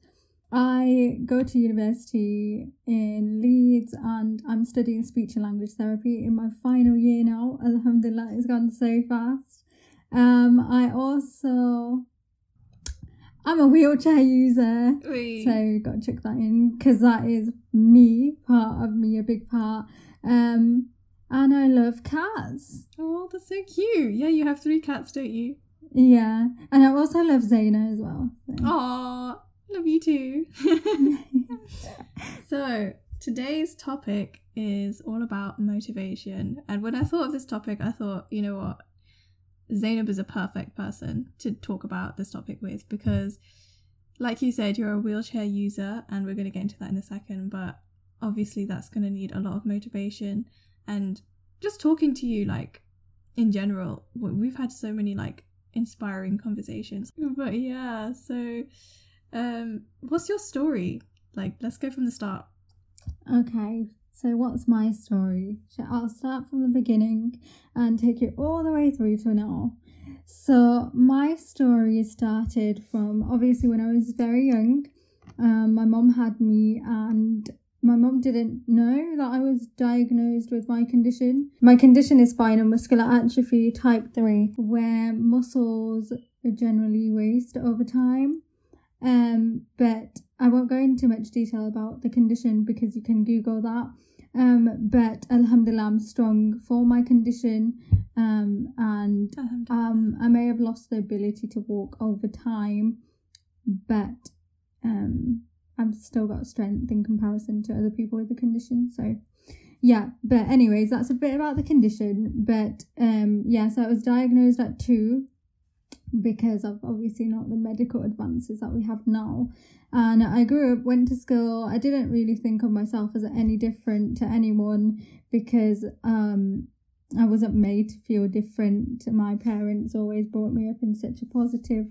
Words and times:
I 0.51 1.19
go 1.25 1.43
to 1.43 1.59
university 1.59 2.69
in 2.87 3.39
Leeds 3.39 3.93
and 3.93 4.41
I'm 4.49 4.65
studying 4.65 5.03
speech 5.03 5.35
and 5.35 5.43
language 5.43 5.71
therapy 5.77 6.23
in 6.25 6.35
my 6.35 6.49
final 6.63 6.97
year 6.97 7.23
now. 7.23 7.59
Alhamdulillah, 7.63 8.29
it's 8.31 8.47
gone 8.47 8.71
so 8.71 9.03
fast. 9.07 9.63
Um, 10.11 10.59
I 10.59 10.89
also 10.91 12.05
I'm 13.45 13.59
a 13.59 13.67
wheelchair 13.67 14.17
user, 14.17 14.93
Oui. 15.07 15.43
so 15.45 15.79
got 15.83 16.01
to 16.01 16.11
check 16.13 16.23
that 16.23 16.37
in 16.37 16.75
because 16.77 17.01
that 17.01 17.25
is 17.25 17.51
me, 17.71 18.37
part 18.47 18.83
of 18.83 18.95
me, 18.95 19.19
a 19.19 19.23
big 19.23 19.47
part. 19.49 19.85
Um, 20.23 20.89
and 21.29 21.53
I 21.53 21.67
love 21.67 22.03
cats. 22.03 22.87
Oh, 22.97 23.29
that's 23.31 23.49
so 23.49 23.63
cute. 23.63 24.13
Yeah, 24.13 24.27
you 24.29 24.45
have 24.45 24.61
three 24.61 24.79
cats, 24.79 25.11
don't 25.11 25.29
you? 25.29 25.55
Yeah, 25.91 26.49
and 26.71 26.83
I 26.83 26.93
also 26.93 27.19
love 27.19 27.41
Zaina 27.41 27.91
as 27.91 27.99
well. 27.99 28.29
so. 28.47 28.65
Aw, 28.65 29.41
love 29.71 29.87
you 29.87 29.99
too. 29.99 30.45
so, 32.47 32.93
today's 33.19 33.75
topic 33.75 34.41
is 34.55 35.01
all 35.01 35.23
about 35.23 35.59
motivation. 35.59 36.61
And 36.67 36.83
when 36.83 36.95
I 36.95 37.03
thought 37.03 37.27
of 37.27 37.31
this 37.31 37.45
topic, 37.45 37.79
I 37.81 37.91
thought, 37.91 38.27
you 38.29 38.41
know 38.41 38.55
what? 38.57 38.77
Zaynab 39.71 40.09
is 40.09 40.19
a 40.19 40.23
perfect 40.23 40.75
person 40.75 41.31
to 41.39 41.51
talk 41.51 41.83
about 41.83 42.17
this 42.17 42.31
topic 42.31 42.57
with 42.61 42.87
because, 42.89 43.39
like 44.19 44.41
you 44.41 44.51
said, 44.51 44.77
you're 44.77 44.93
a 44.93 44.99
wheelchair 44.99 45.43
user, 45.43 46.03
and 46.09 46.25
we're 46.25 46.35
going 46.35 46.45
to 46.45 46.51
get 46.51 46.63
into 46.63 46.79
that 46.79 46.89
in 46.89 46.97
a 46.97 47.03
second, 47.03 47.49
but 47.49 47.79
obviously, 48.21 48.65
that's 48.65 48.89
going 48.89 49.03
to 49.03 49.09
need 49.09 49.31
a 49.31 49.39
lot 49.39 49.55
of 49.55 49.65
motivation. 49.65 50.45
And 50.89 51.21
just 51.61 51.79
talking 51.79 52.15
to 52.15 52.25
you, 52.25 52.45
like, 52.45 52.81
in 53.37 53.51
general, 53.51 54.05
we've 54.15 54.55
had 54.55 54.71
so 54.71 54.91
many, 54.91 55.13
like, 55.13 55.43
inspiring 55.73 56.37
conversations. 56.37 57.11
But 57.37 57.53
yeah, 57.53 58.11
so 58.13 58.63
um, 59.31 59.83
what's 60.01 60.27
your 60.27 60.39
story? 60.39 61.01
Like, 61.35 61.53
let's 61.61 61.77
go 61.77 61.91
from 61.91 62.05
the 62.05 62.11
start. 62.11 62.45
Okay, 63.31 63.85
so 64.11 64.29
what's 64.29 64.67
my 64.67 64.91
story? 64.91 65.59
I'll 65.91 66.09
start 66.09 66.49
from 66.49 66.63
the 66.63 66.79
beginning 66.79 67.39
and 67.75 67.99
take 67.99 68.19
you 68.19 68.33
all 68.35 68.63
the 68.63 68.71
way 68.71 68.89
through 68.89 69.17
to 69.17 69.29
now. 69.35 69.73
So 70.25 70.89
my 70.93 71.35
story 71.35 72.03
started 72.03 72.83
from 72.91 73.31
obviously 73.31 73.69
when 73.69 73.79
I 73.79 73.93
was 73.93 74.11
very 74.11 74.47
young. 74.47 74.87
Um, 75.37 75.75
my 75.75 75.85
mom 75.85 76.13
had 76.13 76.41
me, 76.41 76.81
and 76.83 77.47
my 77.81 77.95
mom 77.95 78.19
didn't 78.19 78.63
know 78.67 79.15
that 79.17 79.31
I 79.31 79.39
was 79.39 79.67
diagnosed 79.77 80.51
with 80.51 80.67
my 80.67 80.83
condition. 80.83 81.51
My 81.61 81.75
condition 81.75 82.19
is 82.19 82.31
spinal 82.31 82.65
muscular 82.65 83.05
atrophy 83.05 83.71
type 83.71 84.13
3, 84.13 84.53
where 84.57 85.13
muscles 85.13 86.11
generally 86.55 87.09
waste 87.09 87.57
over 87.57 87.83
time. 87.83 88.41
Um, 89.01 89.65
but 89.77 90.19
I 90.39 90.49
won't 90.49 90.69
go 90.69 90.75
into 90.77 91.07
much 91.07 91.31
detail 91.31 91.67
about 91.67 92.01
the 92.01 92.09
condition 92.09 92.65
because 92.65 92.95
you 92.95 93.01
can 93.01 93.23
Google 93.23 93.61
that. 93.61 93.91
Um, 94.35 94.89
but 94.89 95.25
Alhamdulillah, 95.31 95.83
I'm 95.83 95.99
strong 95.99 96.59
for 96.59 96.85
my 96.85 97.01
condition. 97.01 97.79
Um, 98.17 98.73
and 98.77 99.33
um, 99.69 100.17
I 100.21 100.27
may 100.27 100.47
have 100.47 100.59
lost 100.59 100.89
the 100.89 100.97
ability 100.97 101.47
to 101.47 101.61
walk 101.61 101.95
over 102.01 102.27
time, 102.27 102.97
but 103.65 104.29
um, 104.83 105.43
I've 105.79 105.95
still 105.95 106.27
got 106.27 106.45
strength 106.45 106.91
in 106.91 107.03
comparison 107.03 107.63
to 107.63 107.73
other 107.73 107.89
people 107.89 108.19
with 108.19 108.29
the 108.29 108.35
condition. 108.35 108.91
So, 108.91 109.15
yeah. 109.81 110.09
But 110.23 110.47
anyways, 110.49 110.89
that's 110.89 111.09
a 111.09 111.13
bit 111.13 111.33
about 111.33 111.55
the 111.55 111.63
condition. 111.63 112.33
But 112.35 112.83
um, 112.99 113.43
yeah, 113.47 113.69
so 113.69 113.83
I 113.83 113.87
was 113.87 114.03
diagnosed 114.03 114.59
at 114.59 114.77
two 114.79 115.27
because 116.21 116.63
of 116.63 116.79
obviously 116.83 117.25
not 117.25 117.49
the 117.49 117.55
medical 117.55 118.03
advances 118.03 118.59
that 118.59 118.71
we 118.71 118.83
have 118.83 119.05
now. 119.05 119.49
And 119.91 120.23
I 120.23 120.43
grew 120.43 120.73
up, 120.73 120.83
went 120.83 121.07
to 121.07 121.15
school. 121.15 121.63
I 121.63 121.77
didn't 121.77 122.11
really 122.11 122.35
think 122.35 122.61
of 122.61 122.71
myself 122.71 123.11
as 123.15 123.23
any 123.23 123.57
different 123.57 124.17
to 124.17 124.25
anyone 124.25 125.05
because 125.31 125.85
um 126.03 126.67
I 127.17 127.25
wasn't 127.25 127.55
made 127.55 127.89
to 127.89 127.97
feel 127.97 128.27
different. 128.27 129.11
My 129.11 129.35
parents 129.35 129.95
always 129.95 130.27
brought 130.27 130.53
me 130.53 130.69
up 130.69 130.77
in 130.83 130.93
such 130.93 131.21
a 131.21 131.25
positive 131.25 131.87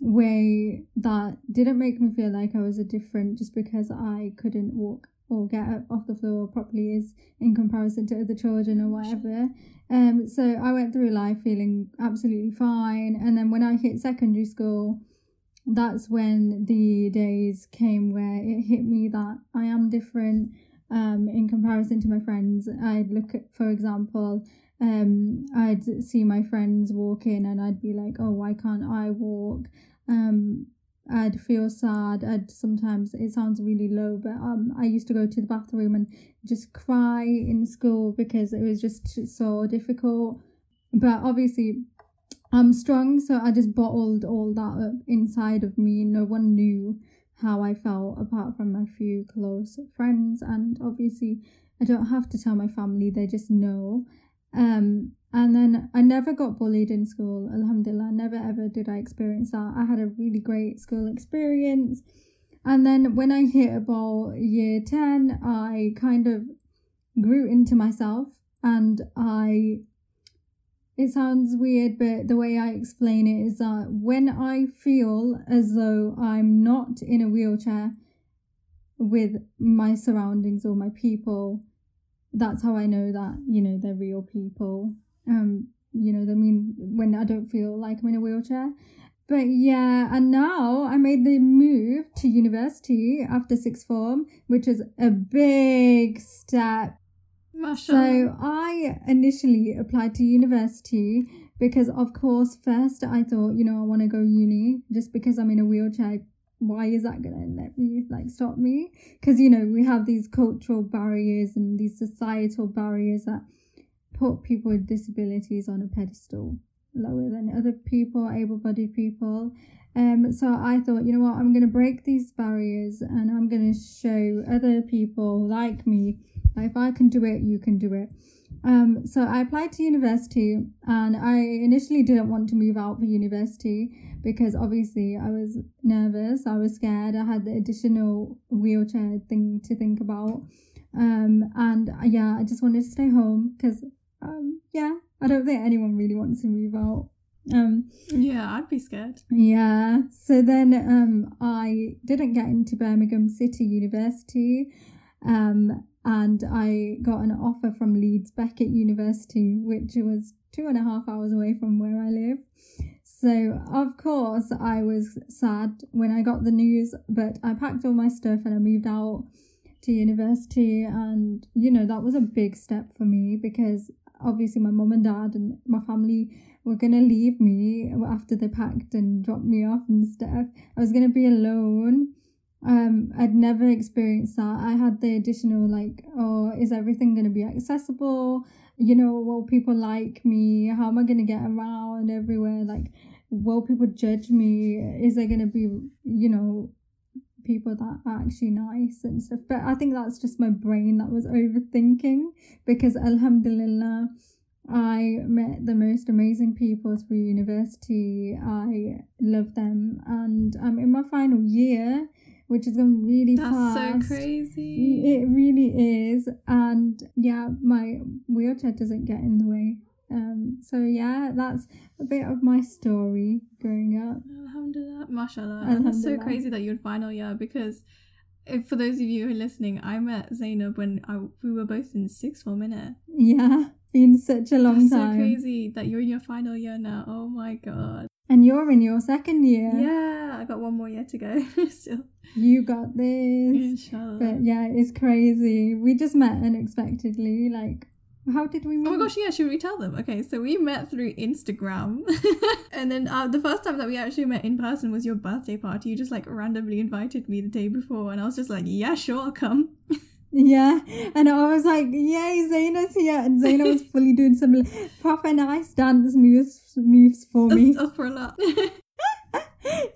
way 0.00 0.84
that 0.96 1.36
didn't 1.50 1.78
make 1.78 2.00
me 2.00 2.14
feel 2.14 2.32
like 2.32 2.54
I 2.54 2.60
was 2.60 2.78
a 2.78 2.84
different 2.84 3.38
just 3.38 3.54
because 3.54 3.90
I 3.90 4.32
couldn't 4.36 4.74
walk 4.74 5.08
or 5.28 5.46
get 5.46 5.68
up 5.68 5.82
off 5.90 6.06
the 6.06 6.14
floor 6.14 6.48
properly 6.48 6.94
is 6.94 7.14
in 7.40 7.54
comparison 7.54 8.06
to 8.06 8.20
other 8.20 8.34
children 8.34 8.80
or 8.80 8.88
whatever. 8.88 9.48
Um, 9.90 10.26
so 10.26 10.56
I 10.62 10.72
went 10.72 10.92
through 10.92 11.10
life 11.10 11.38
feeling 11.42 11.90
absolutely 12.00 12.50
fine, 12.50 13.18
and 13.20 13.36
then 13.36 13.50
when 13.50 13.62
I 13.62 13.76
hit 13.76 14.00
secondary 14.00 14.44
school, 14.44 15.00
that's 15.66 16.08
when 16.08 16.64
the 16.66 17.10
days 17.10 17.66
came 17.70 18.12
where 18.12 18.36
it 18.42 18.62
hit 18.62 18.84
me 18.84 19.08
that 19.08 19.38
I 19.54 19.64
am 19.64 19.90
different. 19.90 20.52
Um, 20.90 21.28
in 21.28 21.46
comparison 21.48 22.00
to 22.00 22.08
my 22.08 22.20
friends, 22.20 22.66
I'd 22.82 23.10
look 23.10 23.34
at, 23.34 23.52
for 23.52 23.68
example, 23.68 24.46
um, 24.80 25.46
I'd 25.56 25.84
see 26.04 26.24
my 26.24 26.42
friends 26.42 26.92
walking, 26.92 27.46
and 27.46 27.60
I'd 27.60 27.80
be 27.80 27.92
like, 27.92 28.16
"Oh, 28.18 28.30
why 28.30 28.54
can't 28.54 28.84
I 28.84 29.10
walk?" 29.10 29.66
Um, 30.08 30.66
I'd 31.10 31.40
feel 31.40 31.70
sad. 31.70 32.22
I'd 32.24 32.50
sometimes 32.50 33.14
it 33.14 33.32
sounds 33.32 33.60
really 33.62 33.88
low, 33.88 34.20
but 34.22 34.32
um, 34.32 34.74
I 34.78 34.84
used 34.84 35.08
to 35.08 35.14
go 35.14 35.26
to 35.26 35.40
the 35.40 35.46
bathroom 35.46 35.94
and 35.94 36.06
just 36.44 36.72
cry 36.72 37.24
in 37.24 37.66
school 37.66 38.12
because 38.12 38.52
it 38.52 38.60
was 38.62 38.80
just 38.80 39.26
so 39.36 39.66
difficult. 39.66 40.40
But 40.92 41.20
obviously, 41.22 41.84
I'm 42.52 42.72
strong, 42.72 43.20
so 43.20 43.40
I 43.42 43.50
just 43.52 43.74
bottled 43.74 44.24
all 44.24 44.52
that 44.54 44.76
up 44.86 45.02
inside 45.06 45.64
of 45.64 45.76
me. 45.78 46.04
No 46.04 46.24
one 46.24 46.54
knew 46.54 47.00
how 47.42 47.62
I 47.62 47.74
felt 47.74 48.18
apart 48.20 48.56
from 48.56 48.72
my 48.72 48.84
few 48.84 49.24
close 49.24 49.78
friends, 49.94 50.42
and 50.42 50.78
obviously, 50.82 51.40
I 51.80 51.84
don't 51.84 52.06
have 52.06 52.28
to 52.30 52.42
tell 52.42 52.54
my 52.54 52.68
family; 52.68 53.10
they 53.10 53.26
just 53.26 53.50
know. 53.50 54.04
Um, 54.54 55.12
and 55.32 55.54
then 55.54 55.90
I 55.94 56.00
never 56.00 56.32
got 56.32 56.58
bullied 56.58 56.90
in 56.90 57.04
school, 57.04 57.50
alhamdulillah. 57.52 58.10
Never 58.12 58.36
ever 58.36 58.68
did 58.68 58.88
I 58.88 58.96
experience 58.96 59.50
that. 59.50 59.74
I 59.76 59.84
had 59.84 59.98
a 59.98 60.06
really 60.06 60.40
great 60.40 60.80
school 60.80 61.06
experience. 61.06 62.02
And 62.64 62.86
then 62.86 63.14
when 63.14 63.30
I 63.30 63.46
hit 63.46 63.74
about 63.74 64.34
year 64.36 64.80
10, 64.84 65.40
I 65.44 65.92
kind 65.96 66.26
of 66.26 66.42
grew 67.20 67.46
into 67.48 67.74
myself 67.74 68.28
and 68.62 69.02
I. 69.16 69.80
It 70.96 71.12
sounds 71.12 71.54
weird, 71.56 71.96
but 71.96 72.26
the 72.26 72.34
way 72.34 72.58
I 72.58 72.70
explain 72.70 73.28
it 73.28 73.46
is 73.46 73.58
that 73.58 73.86
when 73.88 74.28
I 74.28 74.66
feel 74.66 75.38
as 75.46 75.76
though 75.76 76.16
I'm 76.20 76.64
not 76.64 77.02
in 77.02 77.22
a 77.22 77.28
wheelchair 77.28 77.92
with 78.98 79.36
my 79.60 79.94
surroundings 79.94 80.66
or 80.66 80.74
my 80.74 80.88
people, 80.88 81.62
that's 82.32 82.62
how 82.62 82.76
I 82.76 82.86
know 82.86 83.12
that, 83.12 83.42
you 83.48 83.62
know, 83.62 83.78
they're 83.80 83.94
real 83.94 84.22
people. 84.22 84.92
Um, 85.26 85.68
you 85.92 86.12
know, 86.12 86.30
I 86.30 86.34
mean, 86.34 86.74
when 86.78 87.14
I 87.14 87.24
don't 87.24 87.48
feel 87.48 87.78
like 87.78 87.98
I'm 88.02 88.08
in 88.08 88.16
a 88.16 88.20
wheelchair. 88.20 88.70
But 89.28 89.46
yeah, 89.48 90.08
and 90.10 90.30
now 90.30 90.84
I 90.84 90.96
made 90.96 91.24
the 91.26 91.38
move 91.38 92.06
to 92.16 92.28
university 92.28 93.26
after 93.28 93.56
sixth 93.56 93.86
form, 93.86 94.26
which 94.46 94.66
is 94.66 94.82
a 94.98 95.10
big 95.10 96.18
step. 96.20 96.96
So 97.74 98.36
I 98.40 98.98
initially 99.06 99.76
applied 99.78 100.14
to 100.14 100.22
university 100.22 101.24
because, 101.58 101.90
of 101.90 102.12
course, 102.14 102.56
first 102.64 103.04
I 103.04 103.22
thought, 103.22 103.54
you 103.56 103.64
know, 103.64 103.82
I 103.82 103.84
want 103.84 104.00
to 104.00 104.08
go 104.08 104.20
uni 104.20 104.82
just 104.92 105.12
because 105.12 105.38
I'm 105.38 105.50
in 105.50 105.58
a 105.58 105.64
wheelchair 105.64 106.20
why 106.58 106.86
is 106.86 107.04
that 107.04 107.22
gonna 107.22 107.46
let 107.46 107.78
me 107.78 108.04
like 108.10 108.30
stop 108.30 108.56
me? 108.56 108.92
Because 109.20 109.40
you 109.40 109.50
know 109.50 109.64
we 109.64 109.84
have 109.84 110.06
these 110.06 110.28
cultural 110.28 110.82
barriers 110.82 111.56
and 111.56 111.78
these 111.78 111.98
societal 111.98 112.66
barriers 112.66 113.24
that 113.24 113.42
put 114.12 114.42
people 114.42 114.72
with 114.72 114.86
disabilities 114.86 115.68
on 115.68 115.82
a 115.82 115.94
pedestal 115.94 116.58
lower 116.94 117.30
than 117.30 117.52
other 117.56 117.72
people 117.72 118.30
able-bodied 118.30 118.94
people. 118.94 119.52
Um 119.96 120.32
so 120.32 120.54
i 120.54 120.80
thought 120.80 121.04
you 121.04 121.12
know 121.12 121.24
what 121.24 121.38
i'm 121.38 121.52
gonna 121.52 121.66
break 121.66 122.04
these 122.04 122.30
barriers 122.30 123.00
and 123.00 123.30
i'm 123.30 123.48
gonna 123.48 123.74
show 123.74 124.44
other 124.48 124.82
people 124.82 125.48
like 125.48 125.86
me 125.86 126.18
if 126.56 126.76
i 126.76 126.90
can 126.92 127.08
do 127.08 127.24
it 127.24 127.40
you 127.40 127.58
can 127.58 127.78
do 127.78 127.94
it 127.94 128.10
um, 128.64 129.06
so 129.06 129.22
I 129.22 129.40
applied 129.40 129.72
to 129.72 129.82
university 129.82 130.58
and 130.86 131.16
I 131.16 131.38
initially 131.38 132.02
didn't 132.02 132.28
want 132.28 132.48
to 132.50 132.56
move 132.56 132.76
out 132.76 132.98
for 132.98 133.04
university 133.04 133.90
because 134.22 134.54
obviously 134.54 135.16
I 135.16 135.30
was 135.30 135.58
nervous, 135.82 136.46
I 136.46 136.56
was 136.56 136.74
scared, 136.74 137.14
I 137.14 137.24
had 137.24 137.44
the 137.44 137.52
additional 137.52 138.38
wheelchair 138.50 139.20
thing 139.28 139.60
to 139.64 139.76
think 139.76 140.00
about. 140.00 140.42
Um, 140.96 141.50
and 141.54 141.90
uh, 141.90 142.04
yeah, 142.04 142.36
I 142.38 142.44
just 142.44 142.62
wanted 142.62 142.82
to 142.82 142.90
stay 142.90 143.10
home 143.10 143.54
because, 143.56 143.84
um, 144.22 144.60
yeah, 144.72 144.96
I 145.22 145.28
don't 145.28 145.46
think 145.46 145.64
anyone 145.64 145.96
really 145.96 146.16
wants 146.16 146.42
to 146.42 146.48
move 146.48 146.74
out. 146.74 147.10
Um, 147.52 147.90
yeah, 148.08 148.52
I'd 148.54 148.68
be 148.68 148.78
scared. 148.78 149.22
Yeah. 149.30 150.02
So 150.10 150.42
then 150.42 150.74
um, 150.74 151.36
I 151.40 151.96
didn't 152.04 152.34
get 152.34 152.46
into 152.46 152.76
Birmingham 152.76 153.28
City 153.28 153.64
University. 153.64 154.72
Um, 155.26 155.84
and 156.08 156.42
I 156.50 156.96
got 157.02 157.20
an 157.20 157.32
offer 157.32 157.70
from 157.70 157.92
Leeds 157.92 158.30
Beckett 158.30 158.70
University, 158.70 159.60
which 159.62 159.92
was 159.96 160.32
two 160.52 160.66
and 160.66 160.78
a 160.78 160.82
half 160.82 161.06
hours 161.06 161.34
away 161.34 161.52
from 161.52 161.78
where 161.78 162.00
I 162.00 162.08
live. 162.08 162.38
So, 163.04 163.60
of 163.70 163.98
course, 163.98 164.50
I 164.58 164.82
was 164.82 165.18
sad 165.28 165.82
when 165.90 166.10
I 166.10 166.22
got 166.22 166.44
the 166.44 166.50
news, 166.50 166.94
but 167.10 167.38
I 167.44 167.52
packed 167.52 167.84
all 167.84 167.92
my 167.92 168.08
stuff 168.08 168.40
and 168.46 168.54
I 168.54 168.58
moved 168.58 168.86
out 168.86 169.26
to 169.82 169.92
university. 169.92 170.82
And, 170.82 171.46
you 171.52 171.70
know, 171.70 171.84
that 171.84 172.02
was 172.02 172.14
a 172.14 172.22
big 172.22 172.56
step 172.56 172.96
for 172.96 173.04
me 173.04 173.36
because 173.36 173.90
obviously 174.18 174.62
my 174.62 174.70
mum 174.70 174.92
and 174.92 175.04
dad 175.04 175.34
and 175.34 175.58
my 175.66 175.80
family 175.80 176.30
were 176.64 176.76
going 176.76 176.92
to 176.92 177.00
leave 177.00 177.38
me 177.38 177.92
after 178.08 178.34
they 178.34 178.48
packed 178.48 178.94
and 178.94 179.22
dropped 179.22 179.44
me 179.44 179.66
off 179.66 179.82
and 179.90 180.08
stuff. 180.08 180.46
I 180.74 180.80
was 180.80 180.90
going 180.90 181.06
to 181.06 181.12
be 181.12 181.26
alone 181.26 182.14
um 182.66 183.12
i'd 183.18 183.34
never 183.34 183.68
experienced 183.68 184.36
that. 184.36 184.60
I 184.60 184.72
had 184.72 185.00
the 185.00 185.16
additional 185.16 185.68
like 185.70 186.04
oh 186.18 186.52
is 186.58 186.72
everything 186.72 187.14
going 187.14 187.24
to 187.24 187.30
be 187.30 187.44
accessible? 187.44 188.44
You 188.76 188.94
know 188.94 189.12
will 189.12 189.42
people 189.42 189.74
like 189.74 190.24
me? 190.24 190.68
How 190.68 190.88
am 190.88 190.98
i 190.98 191.02
going 191.02 191.18
to 191.18 191.32
get 191.32 191.42
around 191.42 192.10
everywhere? 192.10 192.64
Like 192.64 192.92
will 193.30 193.62
people 193.62 193.86
judge 193.86 194.30
me? 194.30 194.76
Is 195.02 195.16
there 195.16 195.26
going 195.26 195.40
to 195.40 195.46
be 195.46 195.68
you 196.04 196.28
know 196.28 196.70
people 197.44 197.74
that 197.76 198.00
are 198.04 198.20
actually 198.20 198.50
nice 198.50 199.04
and 199.04 199.22
stuff? 199.22 199.40
But 199.48 199.60
i 199.64 199.74
think 199.74 199.94
that's 199.94 200.18
just 200.18 200.40
my 200.40 200.50
brain 200.50 200.98
that 200.98 201.10
was 201.10 201.26
overthinking 201.26 202.26
because 202.66 202.96
alhamdulillah 202.96 204.08
I 204.70 205.20
met 205.24 205.64
the 205.64 205.74
most 205.74 206.10
amazing 206.10 206.54
people 206.54 206.94
through 206.96 207.16
university. 207.16 208.38
I 208.38 209.00
love 209.18 209.54
them, 209.54 210.02
and 210.06 210.54
I'm 210.62 210.78
in 210.78 210.92
my 210.92 211.02
final 211.10 211.40
year 211.42 212.08
which 212.48 212.66
is 212.66 212.76
going 212.76 213.06
really 213.06 213.36
That's 213.36 213.54
fast. 213.54 214.08
so 214.08 214.14
crazy. 214.14 215.14
It 215.14 215.28
really 215.28 216.12
is. 216.12 216.28
And 216.46 217.00
yeah, 217.14 217.48
my 217.62 218.00
wheelchair 218.26 218.72
doesn't 218.72 219.04
get 219.04 219.18
in 219.20 219.38
the 219.38 219.46
way. 219.46 219.76
Um, 220.10 220.58
so 220.62 220.78
yeah, 220.78 221.30
that's 221.34 221.66
a 222.00 222.04
bit 222.04 222.26
of 222.26 222.42
my 222.42 222.60
story 222.62 223.42
growing 223.60 223.96
up. 223.96 224.22
Alhamdulillah, 224.46 225.06
mashallah. 225.10 225.64
And 225.68 225.86
that's 225.86 226.02
so 226.02 226.16
crazy 226.16 226.48
that 226.48 226.62
you're 226.62 226.72
in 226.72 226.78
final 226.78 227.12
year 227.12 227.34
because 227.38 227.82
if, 228.46 228.66
for 228.66 228.76
those 228.76 228.94
of 228.94 229.02
you 229.02 229.26
who 229.26 229.32
are 229.32 229.36
listening, 229.36 229.80
I 229.82 229.98
met 229.98 230.32
Zaynab 230.32 230.78
when 230.78 231.02
I, 231.06 231.18
we 231.42 231.52
were 231.52 231.66
both 231.66 231.94
in 231.94 232.08
sixth 232.08 232.44
form, 232.44 232.60
innit? 232.60 232.96
Yeah, 233.06 233.66
been 233.92 234.16
such 234.18 234.52
a 234.52 234.58
long 234.58 234.88
that's 234.88 234.90
time. 234.92 235.16
so 235.16 235.18
crazy 235.18 235.68
that 235.68 235.86
you're 235.86 236.00
in 236.00 236.08
your 236.08 236.20
final 236.20 236.56
year 236.56 236.78
now. 236.78 237.04
Oh 237.06 237.28
my 237.28 237.56
god. 237.56 238.07
And 238.28 238.44
you're 238.44 238.70
in 238.70 238.82
your 238.82 239.00
second 239.00 239.44
year. 239.44 239.72
Yeah, 239.74 240.36
I 240.38 240.44
got 240.44 240.60
one 240.60 240.74
more 240.74 240.88
year 240.88 241.04
to 241.04 241.18
go 241.18 241.46
still. 241.70 242.04
You 242.34 242.62
got 242.62 242.96
this. 242.96 243.56
Inshallah. 243.56 244.18
But 244.20 244.42
yeah, 244.42 244.66
it's 244.70 244.92
crazy. 244.92 245.74
We 245.74 245.94
just 245.94 246.14
met 246.14 246.32
unexpectedly. 246.32 247.48
Like, 247.48 247.86
how 248.32 248.46
did 248.46 248.64
we 248.64 248.76
meet? 248.76 248.88
Oh 248.88 248.90
my 248.92 248.98
gosh, 248.98 249.16
yeah, 249.16 249.30
should 249.30 249.48
we 249.48 249.56
tell 249.58 249.78
them? 249.78 249.94
Okay, 249.98 250.22
so 250.22 250.40
we 250.40 250.58
met 250.58 250.90
through 250.90 251.14
Instagram. 251.14 252.02
and 252.72 252.92
then 252.92 253.08
uh, 253.08 253.26
the 253.28 253.40
first 253.40 253.64
time 253.64 253.78
that 253.78 253.86
we 253.86 253.96
actually 253.96 254.26
met 254.26 254.44
in 254.44 254.58
person 254.58 254.92
was 254.92 255.06
your 255.06 255.14
birthday 255.14 255.56
party. 255.56 255.88
You 255.90 255.96
just 255.96 256.10
like 256.10 256.24
randomly 256.26 256.80
invited 256.80 257.28
me 257.28 257.40
the 257.40 257.48
day 257.48 257.68
before, 257.68 258.12
and 258.12 258.20
I 258.20 258.26
was 258.26 258.36
just 258.36 258.50
like, 258.50 258.64
yeah, 258.66 258.94
sure, 258.94 259.20
I'll 259.20 259.32
come. 259.32 259.70
Yeah, 260.40 260.78
and 261.16 261.28
I 261.28 261.52
was 261.52 261.64
like, 261.64 261.86
"Yay, 261.90 262.46
Zaina's 262.50 262.94
here!" 262.94 263.18
And 263.18 263.42
Zaina 263.42 263.64
was 263.64 263.82
fully 263.92 264.12
doing 264.12 264.36
some 264.36 264.54
proper 265.00 265.32
nice 265.32 265.74
dance 265.74 266.14
moves 266.14 266.74
moves 266.76 267.24
for 267.32 267.48
me. 267.48 267.74
Astaghfirullah. 267.76 268.34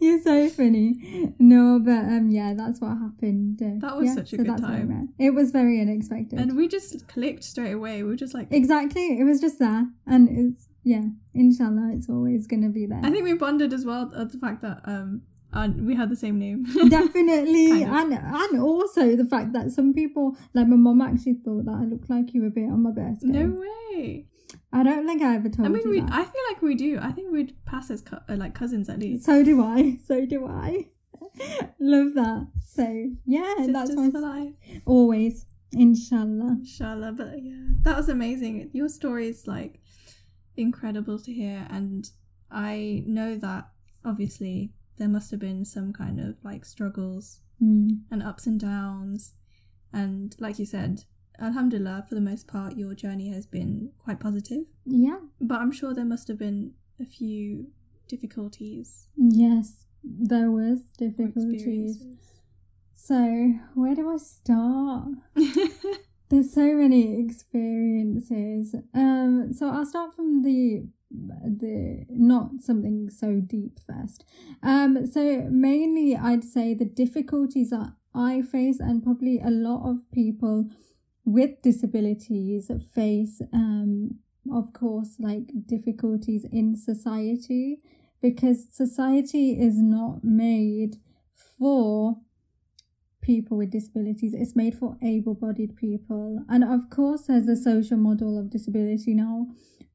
You're 0.00 0.20
so 0.20 0.48
funny. 0.50 1.32
No, 1.38 1.78
but 1.82 2.04
um, 2.14 2.28
yeah, 2.30 2.54
that's 2.54 2.80
what 2.80 2.98
happened. 2.98 3.62
Uh, 3.62 3.78
That 3.86 3.96
was 3.96 4.06
yeah, 4.06 4.14
such 4.14 4.32
a 4.32 4.36
so 4.36 4.36
good 4.38 4.46
that's 4.48 4.60
time. 4.62 5.08
It 5.18 5.30
was 5.30 5.50
very 5.52 5.80
unexpected. 5.80 6.38
and 6.40 6.56
we 6.56 6.66
just 6.68 7.06
clicked 7.08 7.44
straight 7.44 7.72
away. 7.72 8.02
We 8.02 8.08
were 8.10 8.16
just 8.16 8.34
like, 8.34 8.48
exactly, 8.50 9.18
it 9.20 9.24
was 9.24 9.40
just 9.40 9.58
there, 9.60 9.86
and 10.06 10.28
it's 10.28 10.66
yeah. 10.82 11.04
Inshallah, 11.34 11.92
it's 11.94 12.08
always 12.10 12.48
gonna 12.48 12.68
be 12.68 12.84
there. 12.86 13.00
I 13.02 13.10
think 13.10 13.24
we 13.24 13.34
bonded 13.34 13.72
as 13.72 13.84
well 13.86 14.12
at 14.16 14.32
the 14.32 14.38
fact 14.38 14.60
that 14.62 14.80
um 14.84 15.22
uh, 15.52 15.68
we 15.78 15.94
had 15.94 16.08
the 16.10 16.16
same 16.16 16.38
name. 16.38 16.64
Definitely, 16.88 17.80
Kind 17.84 18.12
of. 18.12 18.18
and 18.20 18.34
and 18.52 18.60
also 18.62 19.16
the 19.16 19.24
fact 19.26 19.52
that 19.52 19.70
some 19.70 19.92
people, 19.94 20.36
like 20.54 20.66
my 20.68 20.76
mom, 20.76 21.00
actually 21.02 21.34
thought 21.44 21.64
that 21.66 21.74
I 21.74 21.84
looked 21.84 22.08
like 22.10 22.32
you 22.34 22.46
a 22.46 22.50
bit 22.50 22.64
on 22.70 22.82
my 22.82 22.90
birthday. 22.90 23.26
no 23.28 23.60
way. 23.60 24.26
I 24.72 24.82
don't 24.82 25.06
think 25.06 25.22
I 25.22 25.34
ever 25.36 25.48
told 25.48 25.66
I 25.66 25.70
mean, 25.70 25.82
you 25.84 25.90
we. 25.90 26.00
that. 26.00 26.10
I 26.12 26.24
feel 26.24 26.42
like 26.50 26.62
we 26.62 26.74
do. 26.74 26.98
I 27.00 27.10
think 27.12 27.30
we'd 27.32 27.54
pass 27.66 27.90
as 27.90 28.00
co- 28.02 28.20
uh, 28.28 28.36
like 28.36 28.54
cousins 28.54 28.88
at 28.88 28.98
least. 28.98 29.24
So 29.24 29.42
do 29.42 29.62
I. 29.62 29.98
So 30.06 30.24
do 30.26 30.46
I. 30.46 30.88
Love 31.80 32.14
that. 32.14 32.48
So 32.66 33.10
yeah, 33.26 33.54
that's 33.58 33.90
Sisters 33.90 33.96
my 33.96 34.10
for 34.10 34.20
life. 34.20 34.52
always. 34.86 35.46
Inshallah. 35.72 36.56
Inshallah. 36.60 37.12
But 37.12 37.42
yeah, 37.42 37.64
that 37.82 37.96
was 37.96 38.08
amazing. 38.08 38.70
Your 38.72 38.88
story 38.88 39.28
is 39.28 39.46
like 39.46 39.80
incredible 40.56 41.18
to 41.18 41.32
hear, 41.32 41.66
and 41.70 42.10
I 42.50 43.04
know 43.06 43.36
that 43.36 43.68
obviously 44.04 44.72
there 44.98 45.08
must 45.08 45.30
have 45.30 45.40
been 45.40 45.64
some 45.64 45.92
kind 45.92 46.20
of 46.20 46.36
like 46.44 46.64
struggles 46.64 47.40
Mm. 47.62 48.00
and 48.10 48.22
ups 48.24 48.46
and 48.46 48.58
downs, 48.58 49.34
and 49.92 50.34
like 50.40 50.58
you 50.58 50.66
said, 50.66 51.04
Alhamdulillah, 51.38 52.06
for 52.08 52.14
the 52.16 52.20
most 52.20 52.48
part, 52.48 52.76
your 52.76 52.94
journey 52.94 53.30
has 53.32 53.46
been 53.46 53.92
quite 53.98 54.18
positive. 54.20 54.64
Yeah. 54.84 55.18
But 55.40 55.60
I'm 55.60 55.70
sure 55.72 55.94
there 55.94 56.04
must 56.04 56.26
have 56.28 56.38
been 56.38 56.72
a 57.00 57.04
few 57.04 57.68
difficulties. 58.08 59.06
Yes. 59.16 59.86
there 60.04 60.50
was 60.50 60.80
difficulties. 60.98 62.04
So 62.94 63.52
where 63.74 63.94
do 63.94 64.10
I 64.12 64.16
start? 64.16 65.08
There's 66.28 66.52
so 66.52 66.74
many 66.74 67.20
experiences. 67.24 68.74
Um, 68.94 69.52
so 69.52 69.68
I'll 69.68 69.86
start 69.86 70.14
from 70.14 70.42
the 70.42 70.86
the 71.12 72.06
not 72.10 72.60
something 72.60 73.10
so 73.10 73.40
deep 73.40 73.78
first. 73.86 74.24
Um, 74.62 75.06
so 75.06 75.46
mainly 75.50 76.16
I'd 76.16 76.44
say 76.44 76.74
the 76.74 76.84
difficulties 76.84 77.70
that 77.70 77.92
I 78.14 78.42
face 78.42 78.80
and 78.80 79.02
probably 79.02 79.40
a 79.40 79.50
lot 79.50 79.88
of 79.88 80.10
people 80.12 80.68
with 81.24 81.62
disabilities 81.62 82.70
face 82.92 83.40
um 83.52 84.18
of 84.52 84.72
course 84.72 85.16
like 85.20 85.44
difficulties 85.66 86.44
in 86.50 86.74
society 86.74 87.78
because 88.20 88.66
society 88.72 89.52
is 89.52 89.80
not 89.80 90.24
made 90.24 90.96
for 91.58 92.16
people 93.22 93.56
with 93.56 93.70
disabilities. 93.70 94.34
It's 94.34 94.54
made 94.54 94.74
for 94.74 94.96
able-bodied 95.02 95.76
people. 95.76 96.44
And 96.48 96.62
of 96.62 96.90
course 96.90 97.22
there's 97.22 97.48
a 97.48 97.56
social 97.56 97.96
model 97.96 98.38
of 98.38 98.50
disability 98.50 99.14
now 99.14 99.46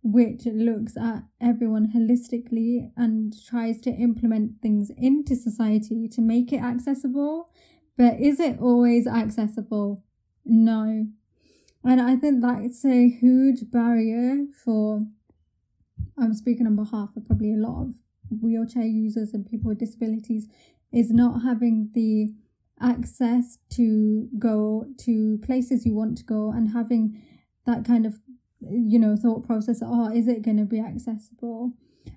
which 0.04 0.46
looks 0.46 0.96
at 0.96 1.24
everyone 1.42 1.92
holistically 1.94 2.92
and 2.96 3.34
tries 3.46 3.82
to 3.82 3.90
implement 3.90 4.62
things 4.62 4.90
into 4.98 5.36
society 5.36 6.08
to 6.08 6.22
make 6.22 6.54
it 6.54 6.62
accessible. 6.62 7.50
But 7.98 8.20
is 8.20 8.40
it 8.40 8.60
always 8.60 9.06
accessible? 9.06 10.04
No. 10.46 11.08
And 11.84 12.02
i 12.02 12.16
think 12.16 12.42
that's 12.42 12.84
a 12.84 13.10
huge 13.10 13.72
barrier 13.72 14.46
for 14.64 15.06
i'm 16.18 16.34
speaking 16.34 16.68
on 16.68 16.76
behalf 16.76 17.10
of 17.16 17.26
probably 17.26 17.54
a 17.54 17.58
lot 17.58 17.82
of 17.82 17.94
wheelchair 18.42 18.84
users 18.84 19.34
and 19.34 19.50
people 19.50 19.70
with 19.70 19.80
disabilities 19.80 20.48
is 20.92 21.12
not 21.12 21.44
having 21.44 21.90
the 21.94 22.34
access 22.82 23.58
to 23.70 24.28
go 24.38 24.86
to 25.00 25.40
places 25.44 25.86
you 25.86 25.94
want 25.94 26.18
to 26.18 26.24
go 26.24 26.52
and 26.52 26.74
having 26.74 27.22
that 27.66 27.86
kind 27.86 28.06
of 28.06 28.20
you 28.62 28.98
know 28.98 29.16
thought 29.16 29.46
process 29.46 29.82
oh 29.84 30.10
is 30.12 30.28
it 30.28 30.42
going 30.42 30.58
to 30.58 30.66
be 30.66 30.80
accessible? 30.80 31.74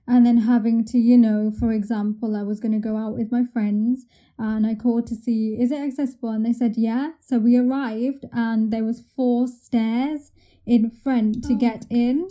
And 0.06 0.24
then 0.24 0.38
having 0.38 0.84
to 0.86 0.98
you 0.98 1.18
know 1.18 1.50
for 1.50 1.72
example 1.72 2.36
i 2.36 2.42
was 2.42 2.60
going 2.60 2.72
to 2.72 2.78
go 2.78 2.96
out 2.96 3.14
with 3.14 3.32
my 3.32 3.44
friends 3.44 4.06
and 4.38 4.66
i 4.66 4.74
called 4.74 5.06
to 5.08 5.14
see 5.14 5.56
is 5.58 5.70
it 5.70 5.80
accessible? 5.80 6.30
And 6.30 6.44
they 6.44 6.52
said 6.52 6.74
yeah. 6.76 7.12
So 7.20 7.38
we 7.38 7.56
arrived 7.56 8.24
and 8.32 8.72
there 8.72 8.84
was 8.84 9.02
four 9.14 9.48
stairs 9.48 10.30
in 10.66 10.90
front 10.90 11.42
to 11.44 11.54
oh 11.54 11.56
get 11.56 11.86
in. 11.90 12.28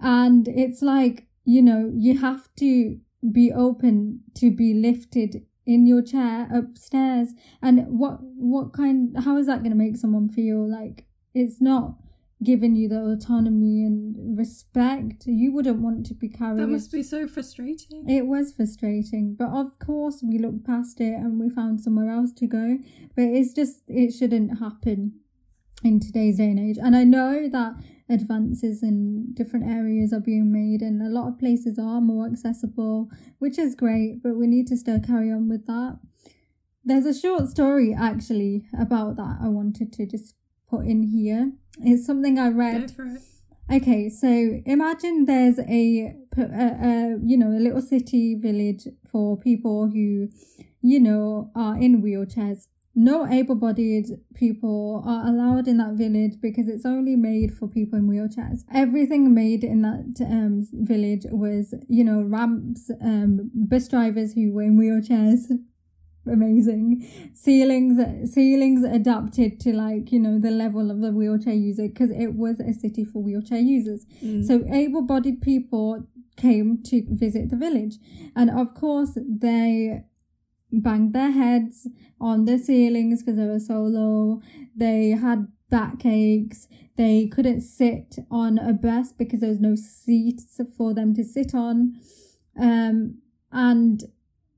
And 0.00 0.48
it's 0.48 0.82
like 0.82 1.26
you 1.44 1.62
know 1.62 1.90
you 1.94 2.18
have 2.18 2.48
to 2.56 2.98
be 3.32 3.52
open 3.52 4.20
to 4.34 4.50
be 4.50 4.72
lifted 4.74 5.44
in 5.70 5.86
your 5.86 6.02
chair 6.02 6.48
upstairs? 6.52 7.28
And 7.62 7.86
what 7.86 8.18
what 8.20 8.72
kind 8.72 9.16
how 9.24 9.36
is 9.36 9.46
that 9.46 9.60
going 9.60 9.70
to 9.70 9.76
make 9.76 9.96
someone 9.96 10.28
feel? 10.28 10.68
Like 10.68 11.06
it's 11.32 11.60
not 11.60 11.94
giving 12.42 12.74
you 12.74 12.88
the 12.88 12.98
autonomy 12.98 13.84
and 13.84 14.38
respect 14.38 15.26
you 15.26 15.52
wouldn't 15.52 15.80
want 15.80 16.06
to 16.06 16.14
be 16.14 16.28
carried. 16.28 16.58
That 16.58 16.68
must 16.68 16.90
be 16.90 17.02
so 17.02 17.28
frustrating. 17.28 18.08
It 18.08 18.26
was 18.26 18.52
frustrating 18.52 19.34
but 19.34 19.50
of 19.50 19.78
course 19.78 20.22
we 20.22 20.38
looked 20.38 20.64
past 20.64 21.00
it 21.00 21.12
and 21.12 21.38
we 21.38 21.50
found 21.50 21.80
somewhere 21.82 22.10
else 22.10 22.32
to 22.34 22.46
go. 22.46 22.78
But 23.14 23.24
it's 23.24 23.52
just 23.52 23.82
it 23.88 24.12
shouldn't 24.12 24.58
happen 24.58 25.20
in 25.82 26.00
today's 26.00 26.38
day 26.38 26.50
and 26.50 26.58
age. 26.58 26.78
And 26.78 26.96
i 26.96 27.04
know 27.04 27.48
that 27.48 27.74
advances 28.08 28.82
in 28.82 29.32
different 29.34 29.66
areas 29.66 30.12
are 30.12 30.20
being 30.20 30.50
made 30.52 30.82
and 30.82 31.00
a 31.00 31.08
lot 31.08 31.28
of 31.28 31.38
places 31.38 31.78
are 31.78 32.00
more 32.00 32.26
accessible 32.26 33.08
which 33.38 33.56
is 33.56 33.76
great 33.76 34.20
but 34.20 34.34
we 34.36 34.48
need 34.48 34.66
to 34.66 34.76
still 34.76 35.00
carry 35.00 35.30
on 35.30 35.48
with 35.48 35.66
that. 35.66 35.98
There's 36.84 37.06
a 37.06 37.18
short 37.18 37.48
story 37.48 37.94
actually 37.94 38.66
about 38.78 39.16
that 39.16 39.38
i 39.40 39.48
wanted 39.48 39.92
to 39.94 40.06
just 40.06 40.34
put 40.68 40.86
in 40.86 41.02
here. 41.04 41.52
It's 41.78 42.06
something 42.06 42.38
i 42.38 42.48
read. 42.48 42.92
Okay 43.72 44.08
so 44.08 44.60
imagine 44.66 45.26
there's 45.26 45.58
a, 45.60 46.16
a, 46.36 46.42
a 46.42 47.18
you 47.24 47.36
know 47.36 47.50
a 47.50 47.62
little 47.62 47.80
city 47.82 48.34
village 48.34 48.88
for 49.10 49.38
people 49.38 49.88
who 49.88 50.28
you 50.82 50.98
know 50.98 51.50
are 51.54 51.76
in 51.76 52.02
wheelchairs 52.02 52.66
no 52.94 53.26
able 53.26 53.54
bodied 53.54 54.06
people 54.34 55.02
are 55.06 55.26
allowed 55.26 55.68
in 55.68 55.76
that 55.78 55.92
village 55.92 56.40
because 56.40 56.68
it's 56.68 56.84
only 56.84 57.14
made 57.14 57.54
for 57.54 57.68
people 57.68 57.98
in 57.98 58.08
wheelchairs. 58.08 58.64
Everything 58.74 59.32
made 59.32 59.62
in 59.62 59.82
that 59.82 60.24
um, 60.26 60.66
village 60.72 61.24
was, 61.30 61.74
you 61.88 62.02
know, 62.02 62.22
ramps, 62.22 62.90
um, 63.00 63.50
bus 63.54 63.86
drivers 63.88 64.34
who 64.34 64.52
were 64.52 64.62
in 64.62 64.76
wheelchairs. 64.78 65.58
Amazing 66.30 67.08
ceilings, 67.32 67.98
ceilings 68.30 68.84
adapted 68.84 69.58
to 69.60 69.72
like 69.72 70.12
you 70.12 70.18
know 70.18 70.38
the 70.38 70.50
level 70.50 70.90
of 70.90 71.00
the 71.00 71.12
wheelchair 71.12 71.54
user 71.54 71.88
because 71.88 72.10
it 72.10 72.34
was 72.34 72.60
a 72.60 72.74
city 72.74 73.06
for 73.06 73.22
wheelchair 73.22 73.58
users. 73.58 74.04
Mm. 74.22 74.46
So 74.46 74.62
able-bodied 74.70 75.40
people 75.40 76.06
came 76.36 76.82
to 76.84 77.02
visit 77.08 77.48
the 77.48 77.56
village, 77.56 77.96
and 78.36 78.50
of 78.50 78.74
course 78.74 79.16
they 79.26 80.04
banged 80.72 81.12
their 81.12 81.30
heads 81.30 81.88
on 82.20 82.44
the 82.44 82.58
ceilings 82.58 83.22
because 83.22 83.36
they 83.38 83.46
were 83.46 83.60
so 83.60 83.80
low. 83.82 84.40
They 84.76 85.10
had 85.10 85.48
backaches. 85.70 86.68
They 86.96 87.26
couldn't 87.26 87.62
sit 87.62 88.18
on 88.30 88.58
a 88.58 88.72
bus 88.72 89.12
because 89.12 89.40
there 89.40 89.50
was 89.50 89.60
no 89.60 89.74
seats 89.74 90.60
for 90.76 90.92
them 90.92 91.14
to 91.14 91.24
sit 91.24 91.54
on. 91.54 91.94
Um, 92.60 93.18
and 93.52 94.04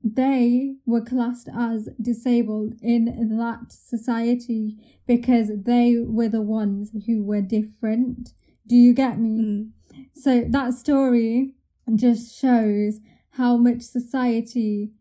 they 0.03 0.75
were 0.85 1.01
classed 1.01 1.47
as 1.55 1.87
disabled 2.01 2.75
in 2.81 3.05
that 3.37 3.71
society 3.71 4.75
because 5.07 5.49
they 5.55 5.97
were 5.99 6.27
the 6.27 6.41
ones 6.41 6.91
who 7.05 7.23
were 7.23 7.41
different. 7.41 8.33
Do 8.67 8.75
you 8.75 8.93
get 8.93 9.19
me? 9.19 9.39
Mm. 9.39 9.69
So 10.13 10.45
that 10.49 10.73
story 10.73 11.53
just 11.95 12.37
shows 12.37 12.99
how 13.31 13.57
much 13.57 13.81
society 13.81 14.91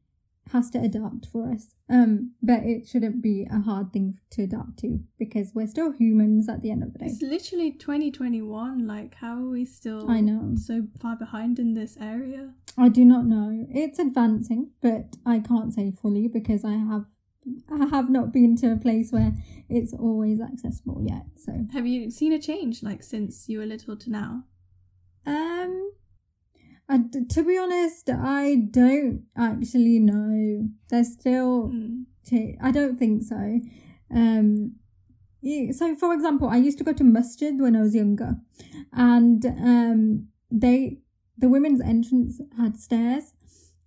has 0.50 0.70
to 0.70 0.78
adapt 0.78 1.26
for 1.26 1.50
us. 1.52 1.74
Um, 1.88 2.32
but 2.42 2.62
it 2.64 2.86
shouldn't 2.86 3.22
be 3.22 3.46
a 3.50 3.60
hard 3.60 3.92
thing 3.92 4.18
to 4.30 4.42
adapt 4.42 4.78
to 4.80 5.00
because 5.18 5.52
we're 5.54 5.66
still 5.66 5.92
humans 5.92 6.48
at 6.48 6.62
the 6.62 6.70
end 6.70 6.82
of 6.82 6.92
the 6.92 6.98
day. 6.98 7.06
It's 7.06 7.22
literally 7.22 7.70
2021. 7.72 8.86
Like, 8.86 9.14
how 9.16 9.36
are 9.36 9.48
we 9.48 9.64
still 9.64 10.10
I 10.10 10.20
know. 10.20 10.54
so 10.56 10.88
far 11.00 11.16
behind 11.16 11.58
in 11.58 11.74
this 11.74 11.96
area? 12.00 12.54
I 12.76 12.88
do 12.88 13.04
not 13.04 13.26
know. 13.26 13.66
It's 13.70 13.98
advancing, 13.98 14.70
but 14.80 15.16
I 15.24 15.38
can't 15.40 15.72
say 15.72 15.90
fully 15.92 16.28
because 16.28 16.64
I 16.64 16.72
have 16.72 17.06
I 17.68 17.86
have 17.86 18.08
not 18.08 18.32
been 18.32 18.56
to 18.58 18.72
a 18.72 18.76
place 18.76 19.10
where 19.10 19.32
it's 19.68 19.92
always 19.92 20.40
accessible 20.40 21.02
yet. 21.04 21.26
So 21.36 21.66
have 21.72 21.86
you 21.86 22.08
seen 22.10 22.32
a 22.32 22.38
change 22.38 22.82
like 22.84 23.02
since 23.02 23.48
you 23.48 23.58
were 23.58 23.66
little 23.66 23.96
to 23.96 24.10
now? 24.10 24.44
Um 25.26 25.90
to 26.88 27.42
be 27.42 27.56
honest, 27.58 28.10
I 28.10 28.66
don't 28.70 29.24
actually 29.36 29.98
know. 29.98 30.68
There's 30.88 31.12
still, 31.12 31.68
mm. 31.68 32.04
t- 32.26 32.56
I 32.62 32.70
don't 32.70 32.98
think 32.98 33.22
so. 33.22 33.60
Um, 34.14 34.76
so 35.72 35.96
for 35.96 36.12
example, 36.12 36.48
I 36.48 36.56
used 36.56 36.78
to 36.78 36.84
go 36.84 36.92
to 36.92 37.04
masjid 37.04 37.58
when 37.58 37.74
I 37.74 37.80
was 37.80 37.94
younger, 37.94 38.36
and 38.92 39.44
um, 39.46 40.28
they 40.50 40.98
the 41.36 41.48
women's 41.48 41.80
entrance 41.80 42.40
had 42.56 42.76
stairs, 42.76 43.32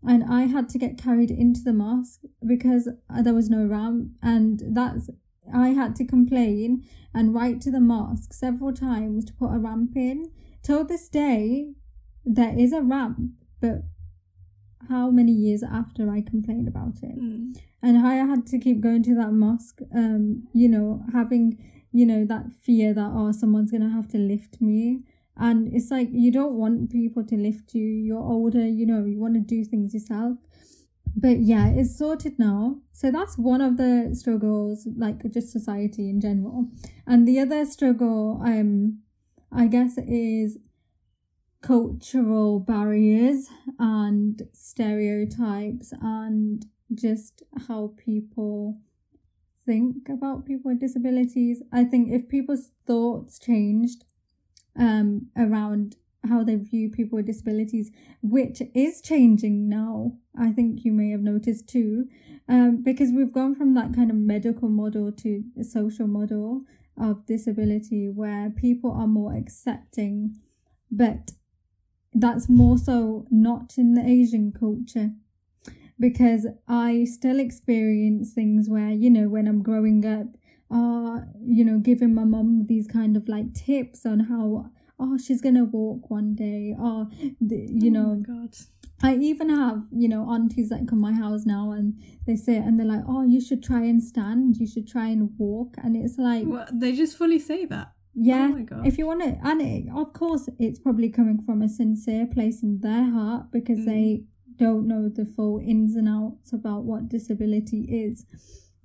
and 0.03 0.23
I 0.23 0.47
had 0.47 0.67
to 0.69 0.77
get 0.77 0.97
carried 0.97 1.31
into 1.31 1.61
the 1.61 1.73
mosque 1.73 2.21
because 2.45 2.89
there 3.09 3.33
was 3.33 3.49
no 3.49 3.65
ramp, 3.65 4.09
and 4.21 4.61
that's 4.67 5.09
I 5.53 5.69
had 5.69 5.95
to 5.97 6.05
complain 6.05 6.83
and 7.13 7.33
write 7.33 7.61
to 7.61 7.71
the 7.71 7.79
mosque 7.79 8.33
several 8.33 8.73
times 8.73 9.25
to 9.25 9.33
put 9.33 9.53
a 9.53 9.59
ramp 9.59 9.95
in. 9.95 10.31
Till 10.63 10.83
this 10.83 11.07
day, 11.07 11.73
there 12.25 12.57
is 12.57 12.73
a 12.73 12.81
ramp, 12.81 13.19
but 13.61 13.83
how 14.89 15.09
many 15.09 15.31
years 15.31 15.63
after 15.63 16.09
I 16.09 16.21
complained 16.21 16.67
about 16.67 17.01
it? 17.01 17.19
Mm. 17.19 17.57
And 17.81 18.05
I 18.05 18.15
had 18.15 18.45
to 18.47 18.59
keep 18.59 18.81
going 18.81 19.03
to 19.03 19.15
that 19.15 19.31
mosque, 19.31 19.81
um, 19.95 20.47
you 20.53 20.67
know, 20.67 21.03
having, 21.13 21.57
you 21.91 22.05
know, 22.05 22.25
that 22.25 22.51
fear 22.63 22.93
that, 22.93 23.11
oh, 23.13 23.31
someone's 23.31 23.71
going 23.71 23.83
to 23.83 23.89
have 23.89 24.07
to 24.09 24.17
lift 24.17 24.61
me. 24.61 25.03
And 25.37 25.73
it's 25.73 25.91
like, 25.91 26.09
you 26.11 26.31
don't 26.31 26.53
want 26.53 26.91
people 26.91 27.23
to 27.25 27.35
lift 27.35 27.73
you. 27.73 27.85
You're 27.85 28.23
older, 28.23 28.65
you 28.65 28.85
know, 28.85 29.03
you 29.05 29.19
want 29.19 29.33
to 29.35 29.39
do 29.41 29.65
things 29.65 29.93
yourself. 29.93 30.37
But 31.15 31.39
yeah, 31.39 31.69
it's 31.69 31.97
sorted 31.97 32.37
now. 32.37 32.77
So 32.91 33.11
that's 33.11 33.37
one 33.37 33.61
of 33.61 33.77
the 33.77 34.11
struggles, 34.13 34.87
like 34.97 35.29
just 35.31 35.51
society 35.51 36.09
in 36.09 36.19
general. 36.19 36.69
And 37.07 37.27
the 37.27 37.39
other 37.39 37.65
struggle, 37.65 38.41
um, 38.45 38.99
I 39.51 39.67
guess, 39.67 39.97
is 39.97 40.57
cultural 41.65 42.59
barriers 42.59 43.49
and 43.79 44.43
stereotypes 44.53 45.93
and 45.99 46.65
just 46.93 47.41
how 47.67 47.93
people 47.97 48.77
think 49.65 50.07
about 50.07 50.45
people 50.45 50.69
with 50.69 50.79
disabilities. 50.79 51.63
I 51.71 51.83
think 51.83 52.11
if 52.11 52.29
people's 52.29 52.69
thoughts 52.85 53.39
changed 53.39 54.05
um, 54.77 55.27
around 55.35 55.95
how 56.27 56.43
they 56.43 56.55
view 56.55 56.89
people 56.89 57.17
with 57.17 57.25
disabilities, 57.25 57.91
which 58.21 58.61
is 58.73 59.01
changing 59.01 59.69
now. 59.69 60.13
I 60.37 60.51
think 60.51 60.83
you 60.83 60.91
may 60.91 61.11
have 61.11 61.21
noticed 61.21 61.67
too, 61.67 62.07
um, 62.47 62.81
because 62.83 63.11
we've 63.11 63.31
gone 63.31 63.55
from 63.55 63.73
that 63.75 63.93
kind 63.93 64.09
of 64.09 64.17
medical 64.17 64.69
model 64.69 65.11
to 65.11 65.43
a 65.59 65.63
social 65.63 66.07
model 66.07 66.63
of 66.99 67.25
disability 67.25 68.09
where 68.09 68.49
people 68.49 68.91
are 68.91 69.07
more 69.07 69.35
accepting, 69.35 70.35
but 70.91 71.31
that's 72.15 72.47
more 72.49 72.77
so 72.77 73.27
not 73.29 73.77
in 73.77 73.93
the 73.93 74.01
Asian 74.03 74.51
culture. 74.51 75.11
Because 75.99 76.47
I 76.67 77.05
still 77.05 77.39
experience 77.39 78.33
things 78.33 78.69
where, 78.69 78.89
you 78.89 79.09
know, 79.09 79.29
when 79.29 79.47
I'm 79.47 79.61
growing 79.63 80.05
up, 80.05 80.27
uh, 80.69 81.21
you 81.45 81.63
know, 81.63 81.77
giving 81.77 82.13
my 82.13 82.25
mom 82.25 82.65
these 82.67 82.87
kind 82.87 83.15
of 83.15 83.29
like 83.29 83.53
tips 83.53 84.05
on 84.05 84.21
how 84.21 84.71
oh 84.99 85.17
she's 85.17 85.41
gonna 85.41 85.63
walk 85.63 86.09
one 86.09 86.35
day 86.35 86.73
or 86.79 87.07
the, 87.39 87.67
you 87.69 87.89
Oh 87.89 87.93
know 87.93 88.15
my 88.15 88.21
God. 88.21 88.55
I 89.03 89.15
even 89.15 89.49
have, 89.49 89.83
you 89.91 90.07
know, 90.07 90.27
aunties 90.29 90.69
that 90.69 90.87
come 90.87 90.99
my 91.01 91.11
house 91.13 91.45
now 91.45 91.71
and 91.71 92.01
they 92.25 92.35
say 92.35 92.55
and 92.55 92.79
they're 92.79 92.87
like, 92.87 93.03
Oh, 93.07 93.23
you 93.23 93.39
should 93.41 93.61
try 93.63 93.83
and 93.83 94.01
stand, 94.01 94.57
you 94.57 94.67
should 94.67 94.87
try 94.87 95.07
and 95.07 95.29
walk 95.37 95.75
and 95.83 95.95
it's 95.95 96.17
like 96.17 96.45
What, 96.45 96.77
they 96.77 96.93
just 96.93 97.17
fully 97.17 97.39
say 97.39 97.65
that. 97.65 97.91
Yeah. 98.15 98.49
Oh 98.51 98.57
my 98.79 98.87
If 98.87 98.97
you 98.97 99.05
wanna 99.05 99.37
and 99.43 99.61
it, 99.61 99.85
of 99.93 100.13
course 100.13 100.49
it's 100.59 100.79
probably 100.79 101.09
coming 101.09 101.41
from 101.45 101.61
a 101.61 101.69
sincere 101.69 102.25
place 102.25 102.63
in 102.63 102.79
their 102.79 103.03
heart 103.11 103.51
because 103.51 103.79
Mm. 103.79 103.85
they 103.85 104.23
don't 104.57 104.87
know 104.87 105.09
the 105.09 105.25
full 105.25 105.59
ins 105.59 105.95
and 105.95 106.07
outs 106.07 106.53
about 106.53 106.85
what 106.85 107.09
disability 107.09 107.81
is. 107.89 108.25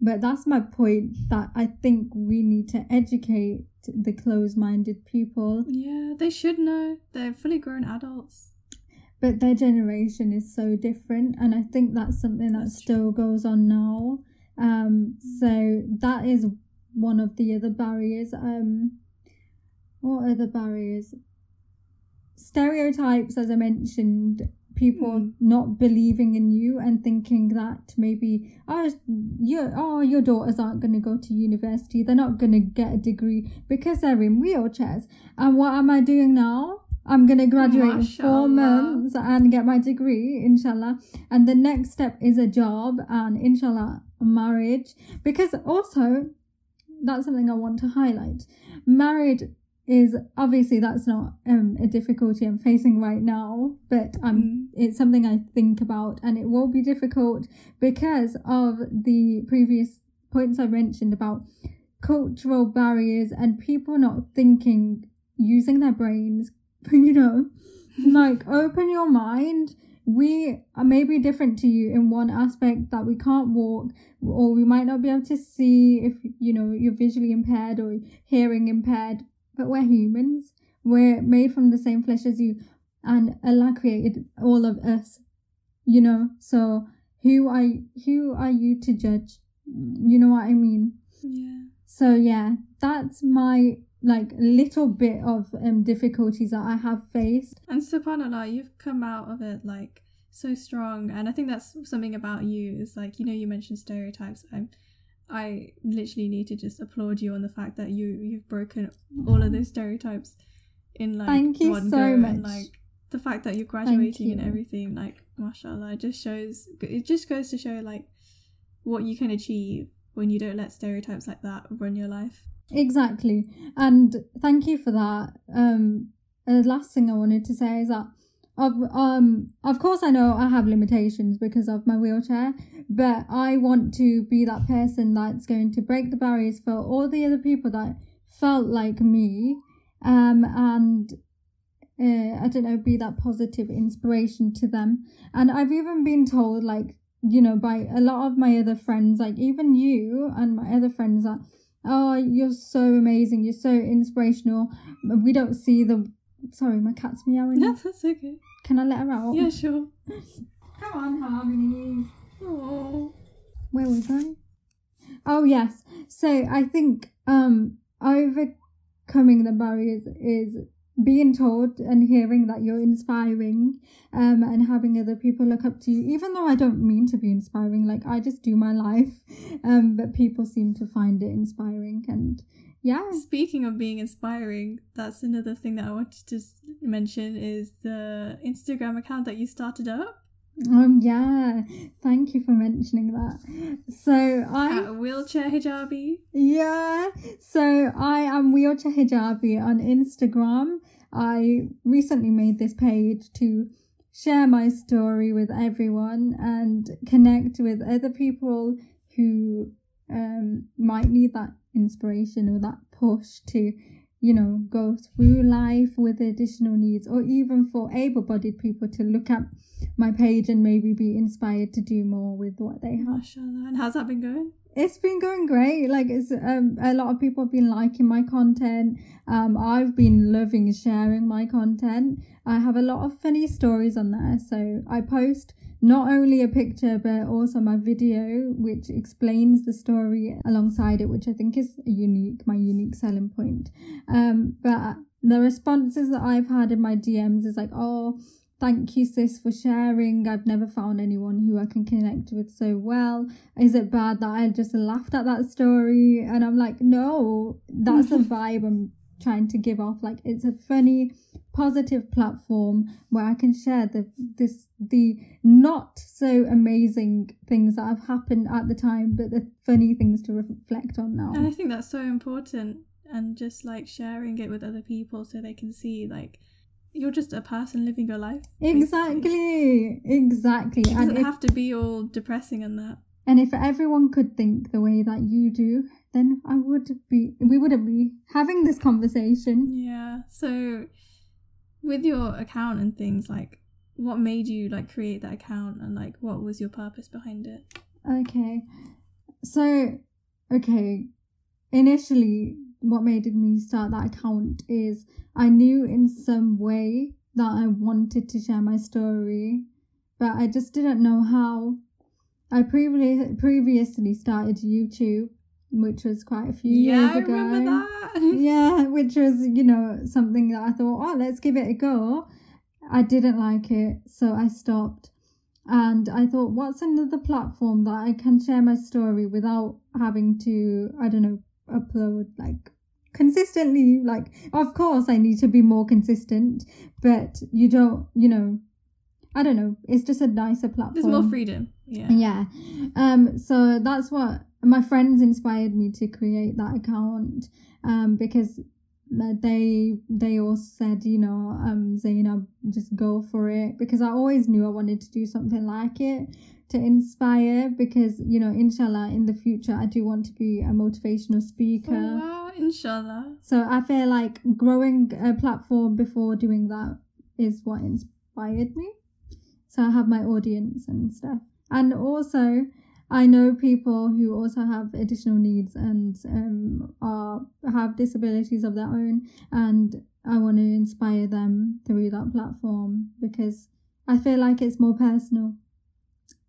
But 0.01 0.21
that's 0.21 0.47
my 0.47 0.61
point 0.61 1.17
that 1.29 1.51
I 1.55 1.67
think 1.67 2.09
we 2.15 2.43
need 2.43 2.69
to 2.71 2.87
educate 2.91 3.67
the 3.87 4.13
closed 4.13 4.57
minded 4.57 5.05
people. 5.05 5.65
Yeah, 5.69 6.15
they 6.19 6.31
should 6.31 6.59
know. 6.59 6.97
They're 7.13 7.33
fully 7.35 7.59
grown 7.59 7.85
adults. 7.85 8.53
but 9.23 9.39
their 9.41 9.55
generation 9.55 10.33
is 10.33 10.55
so 10.55 10.77
different 10.77 11.37
and 11.39 11.55
i 11.55 11.61
think 11.73 11.93
that's 11.93 12.19
something 12.25 12.53
that 12.53 12.61
That's 12.61 12.79
still 12.83 13.13
goes 13.13 13.45
on 13.45 13.69
now 13.69 14.21
um 14.57 15.19
so 15.41 15.83
that 16.01 16.25
is 16.25 16.47
one 16.95 17.21
of 17.21 17.37
the 17.37 17.55
other 17.55 17.69
barriers 17.69 18.33
um 18.33 18.99
what 20.01 20.31
other 20.31 20.47
barriers? 20.47 21.15
Stereotypes 22.37 23.37
as 23.37 23.51
i 23.51 23.55
mentioned 23.55 24.49
people 24.75 25.19
Hmm. 25.19 25.29
not 25.41 25.79
believing 25.79 26.35
in 26.35 26.51
you 26.51 26.79
and 26.79 27.05
thinking 27.05 27.49
that 27.49 27.93
maybe 27.99 28.55
oh 28.67 28.91
your 29.39 29.73
oh 29.77 30.01
your 30.01 30.23
daughters 30.23 30.59
aren't 30.59 30.81
going 30.81 30.95
to 30.95 31.01
go 31.01 31.19
to 31.19 31.35
university 31.35 32.03
they're 32.03 32.15
not 32.15 32.39
going 32.39 32.53
to 32.53 32.61
get 32.61 32.95
a 32.95 32.97
degree 32.97 33.53
because 33.69 34.01
they're 34.01 34.23
in 34.23 34.43
wheelchairs. 34.43 35.05
And 35.37 35.59
what 35.59 35.75
am 35.75 35.91
i 35.91 36.01
doing 36.01 36.33
now? 36.35 36.83
I'm 37.05 37.27
going 37.27 37.39
to 37.39 37.47
graduate 37.47 37.93
in 37.93 38.05
four 38.05 38.47
months 38.49 39.15
and 39.15 39.51
get 39.51 39.65
my 39.67 39.79
degree 39.79 40.43
inshallah. 40.45 40.99
And 41.31 41.47
the 41.49 41.55
next 41.55 41.91
step 41.93 42.17
is 42.21 42.39
a 42.39 42.47
job 42.47 42.99
and 43.09 43.37
inshallah 43.37 44.03
marriage. 44.21 44.95
Because 45.23 45.53
also 45.67 46.27
that's 47.03 47.25
something 47.25 47.51
i 47.51 47.55
want 47.55 47.79
to 47.81 47.89
highlight. 47.89 48.47
Marriage 48.87 49.43
is 49.91 50.17
obviously 50.37 50.79
that's 50.81 51.07
not 51.07 51.33
um, 51.47 51.77
a 51.83 51.87
difficulty 51.87 52.45
i'm 52.47 52.59
facing 52.59 53.01
right 53.01 53.23
now 53.23 53.75
but 53.89 54.17
i'm 54.23 54.41
Mm. 54.43 54.67
it's 54.75 54.97
something 54.97 55.27
I 55.27 55.39
think 55.55 55.81
about, 55.81 56.21
and 56.23 56.39
it 56.39 56.49
will 56.49 56.69
be 56.69 56.83
difficult 56.83 57.47
because 57.81 58.37
of 58.45 58.79
the 58.91 59.43
previous 59.49 60.01
points 60.33 60.59
I 60.59 60.67
mentioned 60.67 61.13
about 61.13 61.43
cultural 62.01 62.65
barriers 62.67 63.33
and 63.33 63.59
people 63.59 63.99
not 63.99 64.19
thinking, 64.35 65.07
using 65.37 65.81
their 65.81 65.93
brains, 65.93 66.51
you 66.93 67.13
know, 67.13 67.47
like 68.07 68.47
open 68.49 68.91
your 68.91 69.11
mind. 69.11 69.75
We 70.07 70.63
are 70.75 70.85
maybe 70.85 71.19
different 71.19 71.59
to 71.61 71.69
you 71.69 71.91
in 71.91 72.11
one 72.11 72.31
aspect 72.31 72.91
that 72.91 73.05
we 73.07 73.15
can't 73.17 73.49
walk, 73.51 73.91
or 74.23 74.53
we 74.55 74.65
might 74.65 74.87
not 74.87 75.03
be 75.03 75.11
able 75.11 75.27
to 75.27 75.37
see 75.37 75.99
if 76.03 76.15
you 76.39 76.53
know 76.53 76.73
you're 76.73 76.95
visually 76.95 77.31
impaired 77.33 77.79
or 77.79 77.99
hearing 78.25 78.69
impaired, 78.69 79.23
but 79.61 79.69
we're 79.69 79.83
humans. 79.83 80.53
We're 80.83 81.21
made 81.21 81.53
from 81.53 81.71
the 81.71 81.77
same 81.77 82.03
flesh 82.03 82.25
as 82.25 82.41
you 82.41 82.57
and 83.05 83.37
Allah 83.45 83.75
created 83.79 84.25
all 84.43 84.65
of 84.65 84.79
us, 84.79 85.21
you 85.85 86.01
know. 86.01 86.31
So 86.39 86.87
who 87.23 87.47
are 87.49 87.67
who 88.07 88.35
are 88.35 88.51
you 88.51 88.81
to 88.81 88.95
judge? 88.95 89.39
You 89.67 90.19
know 90.19 90.29
what 90.29 90.45
I 90.45 90.55
mean? 90.55 90.95
Yeah. 91.23 91.65
So 91.85 92.15
yeah, 92.15 92.53
that's 92.81 93.23
my 93.23 93.77
like 94.03 94.31
little 94.39 94.89
bit 94.89 95.23
of 95.25 95.55
um 95.55 95.83
difficulties 95.83 96.53
that 96.53 96.65
I 96.65 96.77
have 96.77 97.03
faced. 97.13 97.61
And 97.69 97.83
subhanAllah, 97.83 98.51
you've 98.51 98.79
come 98.79 99.03
out 99.03 99.31
of 99.31 99.43
it 99.43 99.61
like 99.63 100.03
so 100.31 100.55
strong. 100.55 101.11
And 101.11 101.29
I 101.29 101.33
think 101.33 101.49
that's 101.49 101.77
something 101.85 102.15
about 102.15 102.45
you 102.45 102.79
is 102.81 102.97
like, 102.97 103.19
you 103.19 103.27
know, 103.27 103.33
you 103.33 103.47
mentioned 103.47 103.79
stereotypes. 103.79 104.47
I'm, 104.51 104.71
I 105.31 105.73
literally 105.85 106.29
need 106.29 106.47
to 106.49 106.57
just 106.57 106.81
applaud 106.81 107.21
you 107.21 107.35
on 107.35 107.43
the 107.43 107.49
fact 107.49 107.77
that 107.77 107.91
you, 107.91 108.07
you've 108.07 108.49
broken 108.49 108.91
all 109.27 109.43
of 109.43 109.53
those 109.53 109.69
stereotypes 109.69 110.35
in 110.95 111.19
like 111.19 111.29
Thank 111.29 111.61
you 111.61 111.71
one 111.71 111.91
so 111.91 111.97
go. 111.97 112.03
And, 112.03 112.43
like 112.43 112.81
the 113.11 113.19
fact 113.19 113.45
that 113.45 113.57
you're 113.57 113.67
graduating 113.67 114.33
and 114.33 114.41
everything, 114.41 114.95
like, 114.95 115.23
mashallah, 115.37 115.93
it 115.93 116.01
just 116.01 116.23
shows, 116.23 116.69
it 116.81 117.07
just 117.07 117.29
goes 117.29 117.51
to 117.51 117.59
show 117.59 117.81
like 117.83 118.05
what 118.83 119.03
you 119.05 119.17
can 119.17 119.31
achieve 119.31 119.89
when 120.15 120.31
you 120.31 120.39
don't 120.39 120.57
let 120.57 120.73
stereotypes 120.73 121.27
like 121.27 121.43
that 121.43 121.65
run 121.71 121.97
your 121.97 122.09
life. 122.09 122.43
Exactly. 122.73 123.45
And 123.77 124.25
thank 124.41 124.67
you 124.67 124.79
for 124.79 124.91
that. 124.93 125.33
Um 125.55 126.11
the 126.47 126.63
last 126.63 126.93
thing 126.93 127.11
I 127.11 127.15
wanted 127.15 127.45
to 127.47 127.55
say 127.55 127.81
is 127.81 127.89
that 127.89 128.07
of 128.59 128.73
um 128.93 129.49
of 129.65 129.79
course 129.79 130.03
I 130.03 130.11
know 130.11 130.35
I 130.35 130.49
have 130.49 130.67
limitations 130.67 131.39
because 131.39 131.69
of 131.69 131.87
my 131.87 131.97
wheelchair, 131.97 132.55
but 132.89 133.27
I 133.31 133.57
want 133.57 133.95
to 133.95 134.25
be 134.25 134.45
that 134.45 134.67
person 134.67 135.15
that's 135.15 135.47
going 135.47 135.73
to 135.73 135.83
break 135.83 136.11
the 136.11 136.17
barriers 136.17 136.61
for 136.61 136.77
all 136.77 137.09
the 137.09 137.25
other 137.25 137.39
people 137.39 137.71
that 137.73 137.97
felt 138.29 138.67
like 138.67 139.01
me. 139.01 139.57
Um 140.05 140.45
and 140.45 141.13
uh, 142.01 142.43
I 142.43 142.49
don't 142.49 142.65
know, 142.65 142.79
be 142.79 142.97
that 142.97 143.19
positive 143.19 143.69
inspiration 143.69 144.55
to 144.55 144.67
them. 144.67 145.05
And 145.35 145.51
I've 145.51 145.71
even 145.71 146.03
been 146.03 146.25
told, 146.25 146.65
like, 146.65 146.95
you 147.23 147.43
know, 147.43 147.57
by 147.57 147.87
a 147.95 148.01
lot 148.01 148.27
of 148.27 148.39
my 148.39 148.57
other 148.57 148.75
friends, 148.75 149.21
like 149.21 149.39
even 149.39 149.75
you 149.75 150.33
and 150.35 150.57
my 150.57 150.73
other 150.75 150.89
friends, 150.89 151.25
that 151.25 151.41
oh, 151.85 152.15
you're 152.15 152.53
so 152.53 152.81
amazing, 152.81 153.45
you're 153.45 153.53
so 153.53 153.71
inspirational. 153.71 154.69
We 155.05 155.33
don't 155.33 155.55
see 155.55 155.85
the. 155.85 156.11
Sorry, 156.53 156.81
my 156.81 156.93
cat's 156.93 157.27
meowing. 157.27 157.61
No, 157.61 157.75
that's 157.75 158.05
okay. 158.05 158.37
Can 158.65 158.79
I 158.79 158.85
let 158.85 158.99
her 158.99 159.11
out? 159.11 159.35
Yeah, 159.35 159.51
sure. 159.51 159.87
Come 160.81 160.93
on, 160.93 161.21
Harmony. 161.21 162.07
Oh. 162.43 163.15
Where 163.71 163.87
was 163.87 164.11
I? 164.11 164.35
Oh 165.27 165.45
yes. 165.45 165.83
So 166.09 166.47
I 166.51 166.63
think 166.65 167.11
um 167.27 167.79
overcoming 168.01 169.45
the 169.45 169.53
barriers 169.53 170.07
is 170.19 170.57
being 171.03 171.35
told 171.37 171.79
and 171.79 172.09
hearing 172.09 172.47
that 172.47 172.63
you're 172.63 172.81
inspiring 172.81 173.79
um 174.13 174.43
and 174.43 174.67
having 174.67 175.01
other 175.01 175.17
people 175.17 175.47
look 175.47 175.65
up 175.65 175.81
to 175.81 175.91
you 175.91 176.13
even 176.15 176.35
though 176.35 176.47
I 176.47 176.55
don't 176.55 176.87
mean 176.87 177.07
to 177.09 177.17
be 177.17 177.31
inspiring 177.31 177.87
like 177.87 178.05
I 178.07 178.21
just 178.21 178.43
do 178.43 178.55
my 178.55 178.73
life 178.73 179.15
um 179.65 179.97
but 179.97 180.13
people 180.13 180.45
seem 180.45 180.75
to 180.75 180.87
find 180.87 181.23
it 181.23 181.31
inspiring 181.31 182.05
and 182.09 182.43
yeah. 182.83 183.11
Speaking 183.13 183.65
of 183.65 183.79
being 183.79 183.99
inspiring, 183.99 184.81
that's 184.95 185.23
another 185.23 185.55
thing 185.55 185.77
that 185.77 185.87
I 185.87 185.91
wanted 185.91 186.27
to 186.29 186.41
mention 186.81 187.37
is 187.37 187.73
the 187.83 188.39
Instagram 188.47 188.99
account 188.99 189.25
that 189.27 189.37
you 189.37 189.47
started 189.47 189.89
up. 189.89 190.17
Um 190.69 191.01
yeah. 191.03 191.63
Thank 192.03 192.35
you 192.35 192.43
for 192.45 192.53
mentioning 192.53 193.13
that. 193.13 193.39
So 193.89 194.13
I 194.13 194.85
at 194.85 194.97
Wheelchair 194.97 195.51
Hijabi. 195.51 196.19
Yeah, 196.33 197.09
so 197.41 197.93
I 197.97 198.21
am 198.21 198.53
Wheelchair 198.53 198.93
Hijabi 198.93 199.61
on 199.61 199.81
Instagram. 199.81 200.79
I 201.13 201.69
recently 201.85 202.31
made 202.31 202.59
this 202.59 202.75
page 202.75 203.33
to 203.35 203.71
share 204.13 204.47
my 204.47 204.69
story 204.69 205.33
with 205.33 205.51
everyone 205.51 206.37
and 206.39 206.91
connect 207.07 207.59
with 207.59 207.81
other 207.83 208.11
people 208.11 208.77
who 209.17 209.73
um, 210.11 210.69
might 210.77 211.09
need 211.09 211.35
that 211.35 211.51
inspiration 211.75 212.49
or 212.49 212.59
that 212.61 212.79
push 212.93 213.41
to, 213.49 213.73
you 214.21 214.35
know, 214.35 214.61
go 214.69 214.97
through 214.97 215.43
life 215.43 215.91
with 215.97 216.21
additional 216.21 216.77
needs, 216.77 217.07
or 217.07 217.23
even 217.23 217.65
for 217.65 217.91
able 217.93 218.23
bodied 218.23 218.59
people 218.59 218.89
to 218.89 219.03
look 219.03 219.31
at 219.31 219.43
my 219.97 220.11
page 220.11 220.49
and 220.49 220.63
maybe 220.63 220.93
be 220.93 221.17
inspired 221.17 221.73
to 221.75 221.81
do 221.81 222.05
more 222.05 222.37
with 222.37 222.55
what 222.59 222.83
they 222.83 222.97
have. 222.97 223.19
Mashallah. 223.19 223.69
And 223.69 223.77
how's 223.77 223.95
that 223.95 224.07
been 224.07 224.21
going? 224.21 224.53
it's 224.77 224.99
been 224.99 225.19
going 225.19 225.47
great. 225.47 225.91
Like 225.91 226.07
it's 226.09 226.31
um 226.31 226.79
a 226.83 226.95
lot 226.95 227.11
of 227.11 227.21
people 227.21 227.45
have 227.45 227.53
been 227.53 227.71
liking 227.71 228.07
my 228.07 228.23
content. 228.23 228.99
Um 229.27 229.57
i've 229.57 229.97
been 229.97 230.33
loving 230.33 230.73
sharing 230.73 231.27
my 231.27 231.47
content. 231.47 232.21
I 232.47 232.59
have 232.59 232.77
a 232.77 232.83
lot 232.83 233.05
of 233.05 233.19
funny 233.19 233.47
stories 233.47 233.97
on 233.97 234.13
there. 234.13 234.39
So 234.39 234.83
i 234.89 235.01
post 235.01 235.55
not 235.83 236.09
only 236.09 236.43
a 236.43 236.49
picture 236.49 236.99
but 236.99 237.27
also 237.27 237.59
my 237.59 237.77
video 237.77 238.53
which 238.57 238.91
explains 238.91 239.65
the 239.65 239.73
story 239.73 240.37
alongside 240.45 241.01
it 241.01 241.09
which 241.09 241.27
i 241.27 241.33
think 241.33 241.57
is 241.57 241.75
unique 241.87 242.47
my 242.47 242.55
unique 242.55 242.95
selling 242.95 243.29
point 243.29 243.71
um 244.09 244.55
but 244.63 244.97
the 245.23 245.41
responses 245.41 246.11
that 246.11 246.23
I've 246.23 246.49
had 246.49 246.73
in 246.73 246.81
my 246.81 246.97
DMs 246.97 247.45
is 247.45 247.57
like, 247.57 247.71
oh, 247.75 248.19
thank 248.59 248.97
you, 248.97 249.05
sis, 249.05 249.39
for 249.39 249.53
sharing. 249.53 250.27
I've 250.27 250.47
never 250.47 250.67
found 250.67 251.01
anyone 251.01 251.47
who 251.47 251.59
I 251.59 251.67
can 251.67 251.85
connect 251.85 252.31
with 252.33 252.51
so 252.51 252.77
well. 252.77 253.27
Is 253.59 253.75
it 253.75 253.91
bad 253.91 254.21
that 254.21 254.31
I 254.31 254.49
just 254.49 254.75
laughed 254.75 255.15
at 255.15 255.25
that 255.27 255.47
story? 255.47 256.21
And 256.21 256.45
I'm 256.45 256.59
like, 256.59 256.81
no, 256.81 257.61
that's 257.69 258.11
the 258.11 258.17
vibe 258.19 258.67
I'm 258.67 258.93
trying 259.21 259.49
to 259.49 259.59
give 259.59 259.79
off. 259.81 259.99
Like, 260.03 260.19
it's 260.25 260.45
a 260.45 260.53
funny, 260.53 261.13
positive 261.53 262.11
platform 262.11 262.85
where 263.11 263.25
I 263.25 263.35
can 263.35 263.53
share 263.55 263.87
the 263.87 264.11
this 264.37 264.67
the 264.79 265.19
not 265.43 265.99
so 265.99 266.45
amazing 266.47 267.31
things 267.47 267.77
that 267.77 267.85
have 267.87 268.07
happened 268.07 268.49
at 268.53 268.69
the 268.69 268.75
time, 268.75 269.17
but 269.17 269.31
the 269.31 269.51
funny 269.65 269.95
things 269.95 270.23
to 270.23 270.33
reflect 270.33 270.99
on 270.99 271.17
now. 271.17 271.33
And 271.35 271.47
I 271.47 271.51
think 271.51 271.69
that's 271.69 271.91
so 271.91 272.01
important 272.01 272.79
and 273.13 273.37
just 273.37 273.65
like 273.65 273.89
sharing 273.89 274.39
it 274.39 274.49
with 274.51 274.63
other 274.63 274.83
people 274.83 275.25
so 275.25 275.41
they 275.41 275.55
can 275.55 275.73
see 275.73 276.07
like 276.07 276.39
you're 276.93 277.11
just 277.11 277.33
a 277.33 277.41
person 277.41 277.85
living 277.85 278.07
your 278.09 278.19
life. 278.19 278.43
basically. 278.61 278.81
Exactly, 278.81 280.01
exactly. 280.05 280.83
It 280.83 280.89
And 280.89 280.99
doesn't 280.99 281.17
if, 281.19 281.23
have 281.25 281.41
to 281.41 281.53
be 281.53 281.75
all 281.75 282.05
depressing 282.05 282.63
and 282.65 282.79
that. 282.79 282.99
and 283.27 283.39
if 283.41 283.53
everyone 283.55 284.11
could 284.11 284.37
think 284.37 284.73
the 284.73 284.81
way 284.81 285.03
that 285.03 285.21
you 285.23 285.53
do, 285.53 285.85
then 286.13 286.43
I 286.47 286.57
would 286.57 286.89
be. 287.09 287.35
We 287.41 287.59
wouldn't 287.59 287.87
be 287.87 288.11
having 288.33 288.65
this 288.65 288.79
conversation. 288.79 289.69
Yeah. 289.77 290.21
So 290.29 290.87
with 291.83 292.05
your 292.05 292.35
account 292.37 292.81
and 292.81 292.97
things, 292.97 293.29
like 293.29 293.61
what 293.97 294.19
made 294.19 294.49
you 294.49 294.69
like 294.69 294.93
create 294.93 295.23
that 295.23 295.35
account 295.35 295.81
and 295.81 295.95
like 295.95 296.15
what 296.21 296.43
was 296.43 296.61
your 296.61 296.71
purpose 296.71 297.09
behind 297.09 297.47
it? 297.47 297.65
Okay, 298.11 298.63
so 299.45 299.99
okay, 300.53 301.07
initially, 301.73 302.57
what 302.81 303.03
made 303.03 303.27
me 303.35 303.59
start 303.59 303.91
that 303.91 304.07
account 304.07 304.63
is 304.69 305.07
I 305.37 305.49
knew 305.49 305.85
in 305.85 306.09
some 306.09 306.59
way 306.59 307.13
that 307.35 307.53
I 307.53 307.67
wanted 307.67 308.29
to 308.31 308.41
share 308.41 308.63
my 308.63 308.77
story, 308.77 309.65
but 310.19 310.35
I 310.35 310.47
just 310.47 310.73
didn't 310.73 311.03
know 311.03 311.23
how. 311.23 311.77
I 312.53 312.63
previously 312.63 313.37
previously 313.37 314.13
started 314.13 314.57
YouTube, 314.57 315.29
which 315.73 316.05
was 316.05 316.25
quite 316.25 316.49
a 316.49 316.53
few 316.53 316.73
yeah, 316.73 317.01
years 317.01 317.17
I 317.17 317.19
ago. 317.21 317.33
remember 317.33 317.71
that. 317.71 318.21
yeah, 318.37 318.83
which 318.85 319.17
was, 319.17 319.47
you 319.47 319.65
know, 319.65 320.01
something 320.05 320.49
that 320.51 320.63
I 320.63 320.73
thought, 320.73 321.07
oh, 321.07 321.15
let's 321.17 321.41
give 321.41 321.57
it 321.57 321.69
a 321.69 321.75
go. 321.75 322.29
I 322.91 323.03
didn't 323.03 323.39
like 323.39 323.71
it, 323.71 323.99
so 324.07 324.35
I 324.35 324.49
stopped. 324.49 325.11
And 325.67 326.09
I 326.09 326.27
thought, 326.27 326.51
what's 326.51 326.83
another 326.83 327.19
platform 327.19 327.85
that 327.85 327.95
I 327.95 328.13
can 328.13 328.45
share 328.45 328.63
my 328.63 328.75
story 328.75 329.27
without 329.27 329.77
having 329.99 330.39
to, 330.41 330.91
I 331.01 331.09
don't 331.09 331.23
know, 331.23 331.39
upload 331.73 332.27
like 332.37 332.73
consistently? 333.13 334.01
Like, 334.03 334.33
of 334.53 334.75
course, 334.75 335.09
I 335.09 335.19
need 335.19 335.39
to 335.39 335.49
be 335.49 335.63
more 335.63 335.87
consistent, 335.87 336.65
but 337.01 337.41
you 337.53 337.69
don't, 337.69 338.09
you 338.15 338.29
know, 338.29 338.59
I 339.37 339.45
don't 339.45 339.57
know. 339.57 339.77
It's 339.89 340.03
just 340.03 340.21
a 340.21 340.27
nicer 340.27 340.69
platform. 340.69 340.95
There's 340.95 341.07
more 341.07 341.29
freedom. 341.29 341.73
Yeah. 341.87 342.09
Yeah. 342.11 342.45
Um, 342.97 343.39
so 343.39 343.79
that's 343.79 344.11
what 344.11 344.43
my 344.63 344.83
friends 344.83 345.23
inspired 345.23 345.75
me 345.75 345.91
to 345.93 346.07
create 346.07 346.57
that 346.57 346.77
account. 346.77 347.49
Um, 347.83 348.17
because 348.17 348.61
they 349.11 349.99
they 350.09 350.39
all 350.39 350.57
said, 350.57 351.05
you 351.05 351.19
know, 351.19 351.59
um, 351.61 351.97
Zaynab, 352.03 352.47
just 352.69 352.95
go 352.95 353.23
for 353.23 353.51
it. 353.51 353.79
Because 353.79 354.01
I 354.01 354.11
always 354.11 354.49
knew 354.49 354.65
I 354.65 354.69
wanted 354.69 355.01
to 355.01 355.11
do 355.11 355.27
something 355.27 355.67
like 355.67 356.01
it 356.01 356.29
to 356.69 356.77
inspire. 356.77 357.71
Because 357.71 358.21
you 358.21 358.39
know, 358.39 358.51
inshallah, 358.51 359.09
in 359.09 359.27
the 359.27 359.35
future, 359.35 359.75
I 359.75 359.87
do 359.87 360.05
want 360.05 360.27
to 360.27 360.33
be 360.33 360.61
a 360.61 360.73
motivational 360.73 361.43
speaker. 361.43 361.95
Oh, 361.95 362.19
wow, 362.19 362.53
inshallah. 362.57 363.37
So 363.41 363.67
I 363.69 363.81
feel 363.81 364.09
like 364.09 364.41
growing 364.57 365.13
a 365.23 365.35
platform 365.35 365.97
before 365.97 366.37
doing 366.37 366.69
that 366.69 366.99
is 367.39 367.63
what 367.65 367.81
inspired 367.81 368.77
me. 368.77 368.93
So 369.69 369.83
I 369.83 369.91
have 369.91 370.09
my 370.09 370.19
audience 370.19 370.87
and 370.89 371.13
stuff. 371.13 371.39
And 371.71 371.95
also, 371.95 372.67
I 373.11 373.27
know 373.27 373.55
people 373.55 374.09
who 374.09 374.35
also 374.35 374.61
have 374.65 374.95
additional 374.95 375.37
needs 375.37 375.75
and 375.75 376.17
um, 376.27 376.95
are 377.03 377.41
have 377.73 377.97
disabilities 377.97 378.63
of 378.65 378.75
their 378.75 378.87
own, 378.87 379.29
and 379.51 380.03
I 380.25 380.39
want 380.39 380.59
to 380.59 380.63
inspire 380.63 381.27
them 381.27 381.81
through 381.87 382.11
that 382.11 382.31
platform 382.33 383.11
because 383.21 383.69
I 384.07 384.19
feel 384.19 384.39
like 384.39 384.63
it's 384.63 384.79
more 384.79 384.95
personal. 384.95 385.55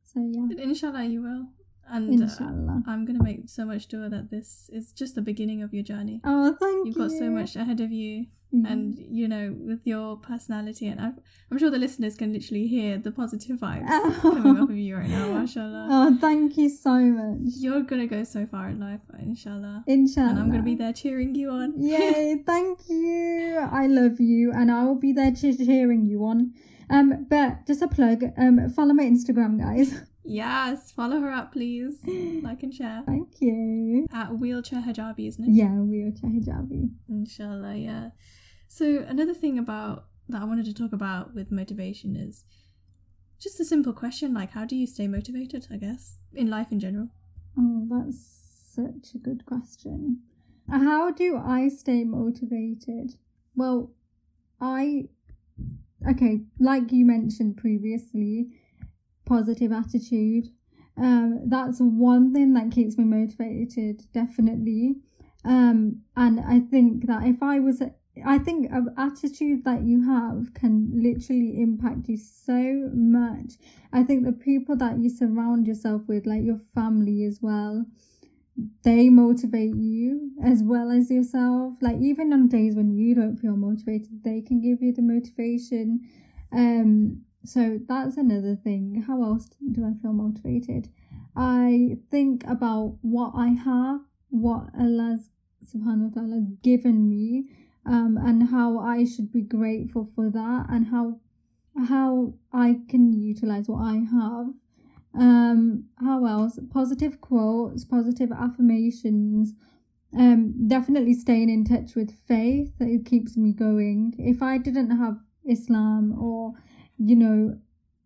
So 0.04 0.19
yeah, 0.32 0.45
But 0.47 0.60
inshallah, 0.60 1.06
you 1.06 1.21
will. 1.21 1.47
And 1.92 2.10
uh, 2.10 2.24
inshallah. 2.24 2.84
I'm 2.88 3.06
gonna 3.06 3.22
make 3.24 3.50
so 3.50 3.66
much 3.66 3.90
sure 3.92 4.10
that 4.10 4.32
this 4.32 4.70
is 4.72 4.92
just 4.94 5.16
the 5.16 5.22
beginning 5.22 5.62
of 5.62 5.74
your 5.74 5.84
journey. 5.84 6.22
Oh, 6.24 6.56
thank 6.60 6.88
You've 6.88 6.96
you. 6.96 7.02
got 7.04 7.12
so 7.12 7.30
much 7.30 7.56
ahead 7.56 7.82
of 7.82 7.92
you, 7.92 8.28
Yeah. 8.52 8.72
and 8.72 8.98
you 8.98 9.28
know, 9.28 9.54
with 9.60 9.86
your 9.86 10.16
personality, 10.18 10.88
and 10.88 11.00
I'm, 11.02 11.16
I'm 11.52 11.58
sure 11.58 11.70
the 11.70 11.78
listeners 11.80 12.16
can 12.16 12.32
literally 12.34 12.68
hear 12.68 12.98
the 12.98 13.12
positive 13.12 13.58
vibes 13.60 13.88
coming 14.22 14.58
off 14.58 14.70
of 14.70 14.76
you 14.76 14.96
right 14.96 15.10
now, 15.10 15.28
mashallah. 15.34 15.88
Oh, 15.92 16.18
thank 16.20 16.58
you 16.58 16.70
so 16.70 16.96
much. 17.20 17.40
You're 17.60 17.82
gonna 17.84 18.08
go 18.08 18.24
so 18.24 18.46
far 18.46 18.70
in 18.70 18.80
life, 18.80 19.02
inshallah. 19.20 19.84
Inshallah. 19.88 20.30
And 20.30 20.40
I'm 20.40 20.50
gonna 20.52 20.64
be 20.64 20.76
there 20.76 20.94
cheering 20.94 21.36
you 21.36 21.50
on. 21.50 21.74
Yay, 21.82 22.42
thank 22.46 22.80
you. 22.90 23.60
I 23.72 23.88
love 23.88 24.20
you 24.20 24.52
and 24.54 24.72
I 24.72 24.86
will 24.86 24.96
be 25.08 25.12
there 25.12 25.32
cheering 25.34 26.06
you 26.06 26.24
on. 26.26 26.54
Um, 26.90 27.26
but 27.30 27.66
just 27.68 27.82
a 27.82 27.88
plug, 27.88 28.24
um, 28.38 28.70
follow 28.70 28.94
my 28.94 29.04
Instagram, 29.04 29.60
guys. 29.60 30.02
yes, 30.24 30.92
follow 30.92 31.20
her 31.20 31.32
up, 31.32 31.54
please. 31.54 32.00
Like 32.42 32.64
and 32.64 32.74
share. 32.74 33.04
Thank 33.06 33.40
you. 33.40 34.08
At 34.12 34.40
wheelchair 34.40 34.82
hijabi, 34.82 35.28
isn't 35.28 35.44
it? 35.44 35.52
Yeah, 35.52 35.76
wheelchair 35.76 36.30
hijabi. 36.30 36.90
Inshallah, 37.08 37.76
yeah. 37.76 38.10
So 38.68 39.06
another 39.08 39.36
thing 39.36 39.60
about 39.60 40.06
that 40.30 40.42
I 40.42 40.46
wanted 40.46 40.66
to 40.66 40.74
talk 40.74 40.92
about 40.92 41.36
with 41.36 41.52
motivation 41.52 42.16
is 42.16 42.44
just 43.40 43.60
a 43.60 43.66
simple 43.66 43.94
question 43.94 44.34
like 44.34 44.52
how 44.52 44.66
do 44.66 44.76
you 44.76 44.88
stay 44.88 45.08
motivated, 45.08 45.68
I 45.72 45.78
guess, 45.78 46.18
in 46.34 46.50
life 46.50 46.72
in 46.72 46.80
general? 46.80 47.10
Oh, 47.58 47.88
that's 47.90 48.72
such 48.74 49.14
a 49.14 49.18
good 49.18 49.46
question. 49.46 50.22
How 50.70 51.12
do 51.12 51.38
I 51.38 51.68
stay 51.68 52.04
motivated? 52.06 53.16
Well, 53.56 53.92
I, 54.62 55.10
okay, 56.10 56.42
like 56.60 56.92
you 56.92 57.06
mentioned 57.06 57.58
previously, 57.58 58.48
positive 59.32 59.72
attitude. 59.72 60.50
Um, 60.98 61.41
that's 61.46 61.80
one 61.80 62.34
thing 62.34 62.54
that 62.54 62.72
keeps 62.72 62.98
me 62.98 63.06
motivated, 63.06 64.04
definitely. 64.13 64.96
Um, 65.46 66.02
and 66.17 66.39
I 66.41 66.60
think 66.60 67.08
that 67.08 67.24
if 67.26 67.41
I 67.41 67.60
was, 67.60 67.82
I 68.26 68.38
think 68.38 68.70
an 68.72 68.94
attitude 68.98 69.63
that 69.63 69.84
you 69.84 70.04
have 70.04 70.54
can 70.54 70.91
literally 70.94 71.62
impact 71.62 72.10
you 72.10 72.17
so 72.17 72.89
much. 72.94 73.54
I 73.94 74.04
think 74.04 74.26
the 74.26 74.34
people 74.34 74.76
that 74.78 75.00
you 75.00 75.10
surround 75.10 75.65
yourself 75.65 76.02
with, 76.08 76.26
like 76.26 76.44
your 76.44 76.60
family 76.76 77.24
as 77.24 77.39
well, 77.41 77.86
they 78.84 79.10
motivate 79.10 79.76
you 79.76 80.32
as 80.44 80.62
well 80.62 80.91
as 80.91 81.10
yourself. 81.10 81.76
Like 81.82 82.00
even 82.02 82.34
on 82.34 82.50
days 82.50 82.76
when 82.76 82.91
you 82.91 83.15
don't 83.15 83.38
feel 83.38 83.56
motivated, 83.56 84.24
they 84.26 84.41
can 84.41 84.60
give 84.62 84.82
you 84.82 84.91
the 84.94 85.02
motivation. 85.02 86.02
Um, 86.52 87.24
so 87.44 87.80
that's 87.88 88.18
another 88.18 88.56
thing. 88.56 89.04
How 89.08 89.24
else 89.24 89.50
do 89.72 89.86
I 89.86 90.00
feel 90.02 90.14
motivated? 90.14 90.90
I 91.36 91.98
think 92.10 92.44
about 92.46 92.98
what 93.02 93.34
I 93.36 93.50
have, 93.50 94.02
what 94.30 94.70
Allah 94.78 95.20
subhanahu 95.66 96.14
wa 96.16 96.22
ta'ala 96.22 96.36
has 96.36 96.48
given 96.64 97.10
me, 97.10 97.46
um, 97.86 98.18
and 98.22 98.50
how 98.50 98.80
I 98.80 99.06
should 99.06 99.32
be 99.32 99.42
grateful 99.42 100.06
for 100.06 100.30
that 100.30 100.66
and 100.70 100.88
how 100.88 101.20
how 101.88 102.34
I 102.52 102.82
can 102.90 103.14
utilize 103.14 103.68
what 103.68 103.82
I 103.82 104.04
have. 104.12 104.48
Um, 105.14 105.86
how 106.00 106.26
else? 106.26 106.60
Positive 106.70 107.22
quotes, 107.22 107.86
positive 107.86 108.32
affirmations. 108.32 109.54
Um, 110.18 110.68
definitely 110.68 111.14
staying 111.14 111.50
in 111.50 111.64
touch 111.64 111.96
with 111.96 112.12
faith. 112.28 112.74
It 112.80 113.06
keeps 113.06 113.38
me 113.38 113.54
going. 113.54 114.14
If 114.18 114.42
I 114.42 114.58
didn't 114.58 114.98
have 114.98 115.18
Islam 115.46 116.16
or, 116.20 116.54
you 117.04 117.16
know, 117.16 117.58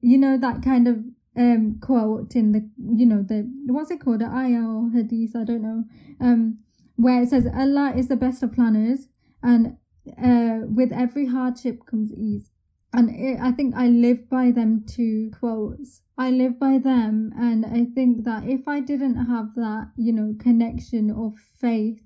you 0.01 0.17
know 0.17 0.37
that 0.37 0.63
kind 0.63 0.87
of 0.87 1.03
um 1.37 1.79
quote 1.81 2.35
in 2.35 2.53
the 2.53 2.69
you 2.77 3.05
know 3.05 3.21
the 3.21 3.49
what's 3.67 3.91
it 3.91 3.99
called 3.99 4.21
the 4.21 4.25
ayah 4.25 4.63
or 4.63 4.89
hadith 4.93 5.35
I 5.35 5.43
don't 5.43 5.61
know 5.61 5.83
um 6.21 6.59
where 6.95 7.21
it 7.21 7.29
says 7.29 7.45
Allah 7.53 7.93
is 7.95 8.07
the 8.07 8.15
best 8.15 8.41
of 8.41 8.53
planners 8.53 9.07
and 9.43 9.75
uh 10.17 10.65
with 10.67 10.93
every 10.93 11.25
hardship 11.25 11.85
comes 11.85 12.13
ease 12.13 12.51
and 12.95 13.09
it, 13.09 13.37
I 13.41 13.51
think 13.51 13.75
I 13.75 13.87
live 13.87 14.29
by 14.29 14.51
them 14.51 14.85
two 14.87 15.31
quotes. 15.37 16.01
I 16.17 16.31
live 16.31 16.57
by 16.57 16.77
them, 16.77 17.33
and 17.37 17.65
I 17.65 17.83
think 17.93 18.23
that 18.23 18.45
if 18.47 18.69
I 18.69 18.79
didn't 18.79 19.25
have 19.25 19.53
that, 19.55 19.91
you 19.97 20.13
know, 20.13 20.33
connection 20.39 21.11
or 21.11 21.33
faith, 21.59 22.01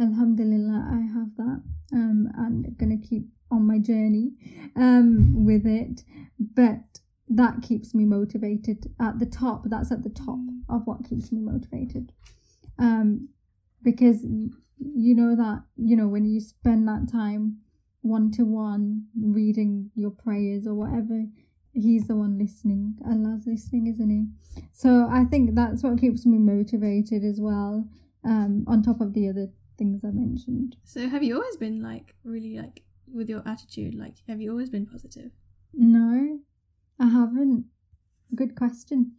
Alhamdulillah, 0.00 0.88
I 0.90 1.02
have 1.14 1.36
that. 1.36 1.62
Um, 1.92 2.28
and 2.34 2.76
gonna 2.76 2.98
keep 2.98 3.28
on 3.54 3.66
my 3.66 3.78
journey, 3.78 4.32
um, 4.76 5.44
with 5.44 5.66
it. 5.66 6.02
But 6.38 7.00
that 7.28 7.62
keeps 7.62 7.94
me 7.94 8.04
motivated 8.04 8.92
at 9.00 9.18
the 9.18 9.26
top. 9.26 9.64
That's 9.66 9.90
at 9.90 10.02
the 10.02 10.10
top 10.10 10.38
of 10.68 10.86
what 10.86 11.08
keeps 11.08 11.32
me 11.32 11.40
motivated. 11.40 12.12
Um, 12.78 13.28
because 13.82 14.24
you 14.24 15.14
know 15.14 15.36
that 15.36 15.62
you 15.76 15.96
know 15.96 16.08
when 16.08 16.24
you 16.24 16.40
spend 16.40 16.88
that 16.88 17.08
time 17.10 17.58
one 18.04 18.30
to 18.30 18.44
one 18.44 19.06
reading 19.18 19.90
your 19.94 20.10
prayers 20.10 20.66
or 20.66 20.74
whatever. 20.74 21.24
He's 21.72 22.06
the 22.06 22.14
one 22.14 22.38
listening. 22.38 22.96
Allah's 23.04 23.46
listening, 23.46 23.88
isn't 23.88 24.10
he? 24.10 24.26
So 24.70 25.08
I 25.10 25.24
think 25.24 25.54
that's 25.54 25.82
what 25.82 25.98
keeps 25.98 26.24
me 26.24 26.38
motivated 26.38 27.24
as 27.24 27.40
well. 27.40 27.88
Um, 28.24 28.64
on 28.68 28.82
top 28.82 29.00
of 29.00 29.12
the 29.12 29.28
other 29.28 29.48
things 29.76 30.04
I 30.04 30.10
mentioned. 30.10 30.76
So 30.84 31.08
have 31.08 31.22
you 31.22 31.34
always 31.34 31.56
been 31.56 31.82
like 31.82 32.14
really 32.24 32.56
like 32.56 32.82
with 33.14 33.28
your 33.28 33.42
attitude? 33.46 33.94
Like 33.94 34.16
have 34.28 34.40
you 34.40 34.50
always 34.50 34.70
been 34.70 34.86
positive? 34.86 35.30
No, 35.72 36.40
I 36.98 37.08
haven't. 37.08 37.66
Good 38.34 38.56
question. 38.56 39.12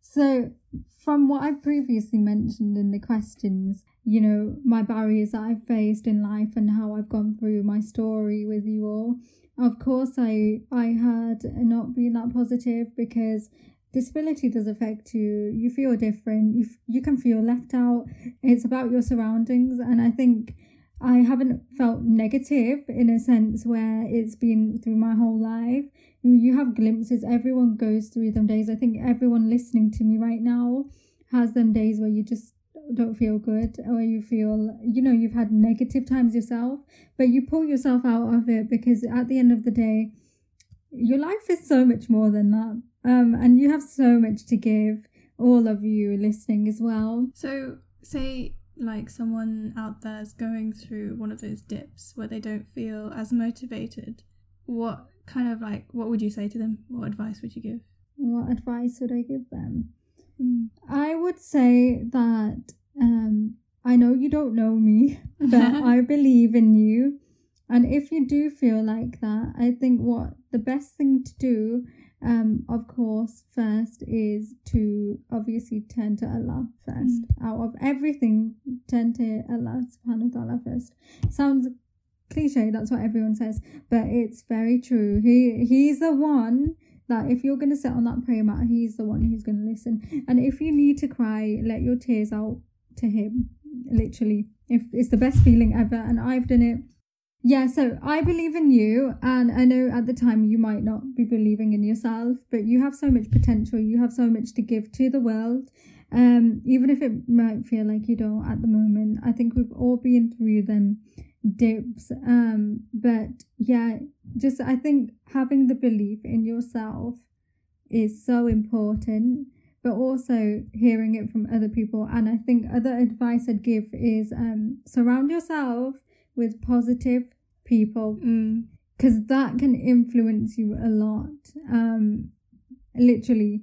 So, 0.00 0.50
from 0.98 1.28
what 1.28 1.42
I 1.42 1.52
previously 1.52 2.18
mentioned 2.18 2.76
in 2.76 2.90
the 2.90 2.98
questions, 2.98 3.84
you 4.04 4.20
know, 4.20 4.56
my 4.64 4.82
barriers 4.82 5.32
that 5.32 5.42
I've 5.42 5.66
faced 5.66 6.06
in 6.06 6.22
life 6.22 6.56
and 6.56 6.70
how 6.70 6.94
I've 6.94 7.08
gone 7.08 7.36
through 7.38 7.62
my 7.62 7.80
story 7.80 8.44
with 8.46 8.64
you 8.66 8.86
all. 8.86 9.16
Of 9.58 9.78
course, 9.78 10.12
I 10.18 10.62
I 10.72 10.86
had 10.86 11.44
not 11.54 11.94
been 11.94 12.14
that 12.14 12.32
positive 12.32 12.96
because 12.96 13.50
disability 13.92 14.48
does 14.48 14.66
affect 14.66 15.12
you. 15.14 15.52
You 15.54 15.70
feel 15.70 15.96
different. 15.96 16.56
You 16.56 16.64
f- 16.64 16.78
you 16.86 17.02
can 17.02 17.16
feel 17.16 17.42
left 17.42 17.74
out. 17.74 18.06
It's 18.42 18.64
about 18.64 18.90
your 18.90 19.02
surroundings, 19.02 19.78
and 19.78 20.00
I 20.00 20.10
think 20.10 20.54
I 21.00 21.18
haven't 21.18 21.62
felt 21.76 22.02
negative 22.02 22.80
in 22.88 23.08
a 23.08 23.18
sense 23.18 23.64
where 23.64 24.04
it's 24.06 24.34
been 24.36 24.78
through 24.82 24.96
my 24.96 25.14
whole 25.14 25.40
life. 25.40 25.84
You 26.22 26.56
have 26.58 26.74
glimpses. 26.74 27.24
Everyone 27.24 27.76
goes 27.76 28.08
through 28.08 28.32
them 28.32 28.46
days. 28.46 28.68
I 28.68 28.74
think 28.74 28.98
everyone 29.02 29.48
listening 29.48 29.90
to 29.92 30.04
me 30.04 30.18
right 30.18 30.40
now 30.40 30.86
has 31.32 31.54
them 31.54 31.72
days 31.72 31.98
where 32.00 32.08
you 32.08 32.22
just 32.22 32.54
don't 32.94 33.14
feel 33.14 33.38
good 33.38 33.76
or 33.88 34.00
you 34.00 34.20
feel 34.20 34.76
you 34.82 35.00
know 35.00 35.12
you've 35.12 35.32
had 35.32 35.52
negative 35.52 36.04
times 36.06 36.34
yourself 36.34 36.80
but 37.16 37.28
you 37.28 37.46
pull 37.46 37.64
yourself 37.64 38.04
out 38.04 38.34
of 38.34 38.48
it 38.48 38.68
because 38.68 39.04
at 39.04 39.28
the 39.28 39.38
end 39.38 39.52
of 39.52 39.64
the 39.64 39.70
day 39.70 40.10
your 40.90 41.18
life 41.18 41.48
is 41.48 41.66
so 41.66 41.84
much 41.84 42.08
more 42.08 42.30
than 42.30 42.50
that 42.50 42.82
um 43.04 43.34
and 43.34 43.60
you 43.60 43.70
have 43.70 43.82
so 43.82 44.18
much 44.18 44.44
to 44.44 44.56
give 44.56 45.06
all 45.38 45.68
of 45.68 45.84
you 45.84 46.16
listening 46.16 46.66
as 46.66 46.78
well 46.80 47.28
So 47.32 47.78
say 48.02 48.54
like 48.80 49.10
someone 49.10 49.74
out 49.76 50.02
there 50.02 50.20
is 50.20 50.32
going 50.32 50.72
through 50.72 51.16
one 51.16 51.30
of 51.30 51.40
those 51.40 51.62
dips 51.62 52.12
where 52.14 52.26
they 52.28 52.40
don't 52.40 52.66
feel 52.66 53.12
as 53.14 53.32
motivated. 53.32 54.22
What 54.66 55.06
kind 55.26 55.52
of 55.52 55.60
like 55.60 55.86
what 55.92 56.08
would 56.08 56.22
you 56.22 56.30
say 56.30 56.48
to 56.48 56.58
them? 56.58 56.78
What 56.88 57.06
advice 57.06 57.42
would 57.42 57.54
you 57.54 57.62
give? 57.62 57.80
what 58.20 58.50
advice 58.50 58.98
would 59.00 59.10
i 59.10 59.22
give 59.22 59.48
them 59.50 59.88
I 60.88 61.14
would 61.14 61.38
say 61.38 62.02
that 62.02 62.72
um, 62.98 63.56
I 63.84 63.96
know 63.96 64.14
you 64.14 64.30
don't 64.30 64.54
know 64.54 64.74
me, 64.74 65.20
but 65.38 65.60
I 65.60 66.00
believe 66.00 66.54
in 66.54 66.72
you. 66.74 67.20
And 67.68 67.84
if 67.84 68.10
you 68.10 68.26
do 68.26 68.48
feel 68.48 68.82
like 68.82 69.20
that, 69.20 69.52
I 69.58 69.72
think 69.72 70.00
what 70.00 70.30
the 70.50 70.58
best 70.58 70.96
thing 70.96 71.22
to 71.24 71.34
do, 71.36 71.84
um, 72.22 72.64
of 72.68 72.86
course, 72.86 73.44
first 73.54 74.02
is 74.06 74.54
to 74.66 75.18
obviously 75.32 75.80
turn 75.80 76.16
to 76.18 76.26
Allah 76.26 76.66
first. 76.84 77.24
Out 77.42 77.60
of 77.60 77.74
everything, 77.80 78.56
turn 78.88 79.14
to 79.14 79.42
Allah 79.48 79.82
subhanahu 79.88 80.34
wa 80.34 80.40
ta'ala 80.40 80.60
first. 80.64 80.92
Sounds 81.30 81.68
cliche, 82.30 82.70
that's 82.70 82.90
what 82.90 83.00
everyone 83.00 83.34
says, 83.34 83.60
but 83.90 84.04
it's 84.06 84.42
very 84.42 84.80
true. 84.80 85.20
He 85.22 85.64
he's 85.66 86.00
the 86.00 86.14
one 86.14 86.76
that 87.08 87.30
if 87.30 87.42
you're 87.42 87.56
going 87.56 87.70
to 87.70 87.76
sit 87.76 87.92
on 87.92 88.04
that 88.04 88.24
prayer 88.24 88.44
mat, 88.44 88.66
he's 88.68 88.96
the 88.96 89.04
one 89.04 89.22
who's 89.22 89.42
going 89.42 89.58
to 89.58 89.68
listen. 89.68 90.24
And 90.28 90.38
if 90.38 90.60
you 90.60 90.72
need 90.72 90.98
to 90.98 91.08
cry, 91.08 91.60
let 91.64 91.82
your 91.82 91.96
tears 91.96 92.32
out 92.32 92.60
to 92.96 93.08
him, 93.08 93.50
literally. 93.90 94.46
If 94.68 94.82
it's 94.92 95.08
the 95.08 95.16
best 95.16 95.38
feeling 95.38 95.74
ever, 95.74 95.96
and 95.96 96.20
I've 96.20 96.46
done 96.46 96.62
it. 96.62 96.78
Yeah, 97.42 97.68
so 97.68 97.98
I 98.02 98.20
believe 98.20 98.54
in 98.54 98.70
you, 98.70 99.14
and 99.22 99.50
I 99.50 99.64
know 99.64 99.88
at 99.90 100.06
the 100.06 100.12
time 100.12 100.44
you 100.44 100.58
might 100.58 100.82
not 100.82 101.14
be 101.14 101.24
believing 101.24 101.72
in 101.72 101.82
yourself, 101.82 102.36
but 102.50 102.64
you 102.64 102.82
have 102.82 102.94
so 102.94 103.10
much 103.10 103.30
potential. 103.30 103.78
You 103.78 103.98
have 104.00 104.12
so 104.12 104.26
much 104.26 104.52
to 104.54 104.62
give 104.62 104.92
to 104.92 105.08
the 105.08 105.20
world. 105.20 105.70
Um, 106.12 106.60
even 106.66 106.90
if 106.90 107.00
it 107.00 107.28
might 107.28 107.66
feel 107.66 107.86
like 107.86 108.08
you 108.08 108.16
don't 108.16 108.46
at 108.46 108.60
the 108.60 108.68
moment, 108.68 109.20
I 109.24 109.32
think 109.32 109.54
we've 109.54 109.72
all 109.72 109.96
been 109.96 110.34
through 110.36 110.62
them 110.62 110.98
dips. 111.56 112.10
Um, 112.10 112.80
but 112.92 113.44
yeah, 113.56 113.98
just 114.36 114.60
I 114.60 114.76
think 114.76 115.12
having 115.32 115.68
the 115.68 115.74
belief 115.74 116.18
in 116.24 116.44
yourself 116.44 117.14
is 117.88 118.24
so 118.24 118.48
important, 118.48 119.46
but 119.82 119.92
also 119.92 120.62
hearing 120.74 121.14
it 121.14 121.30
from 121.30 121.46
other 121.46 121.70
people. 121.70 122.06
And 122.10 122.28
I 122.28 122.36
think 122.36 122.66
other 122.70 122.98
advice 122.98 123.46
I'd 123.48 123.62
give 123.62 123.84
is 123.94 124.30
um, 124.30 124.82
surround 124.84 125.30
yourself 125.30 125.94
with 126.40 126.60
positive 126.72 127.22
people 127.64 128.08
Mm. 128.16 128.64
because 128.96 129.16
that 129.34 129.50
can 129.62 129.74
influence 129.74 130.50
you 130.60 130.68
a 130.88 130.90
lot. 131.04 131.38
Um, 131.78 132.04
literally. 132.94 133.62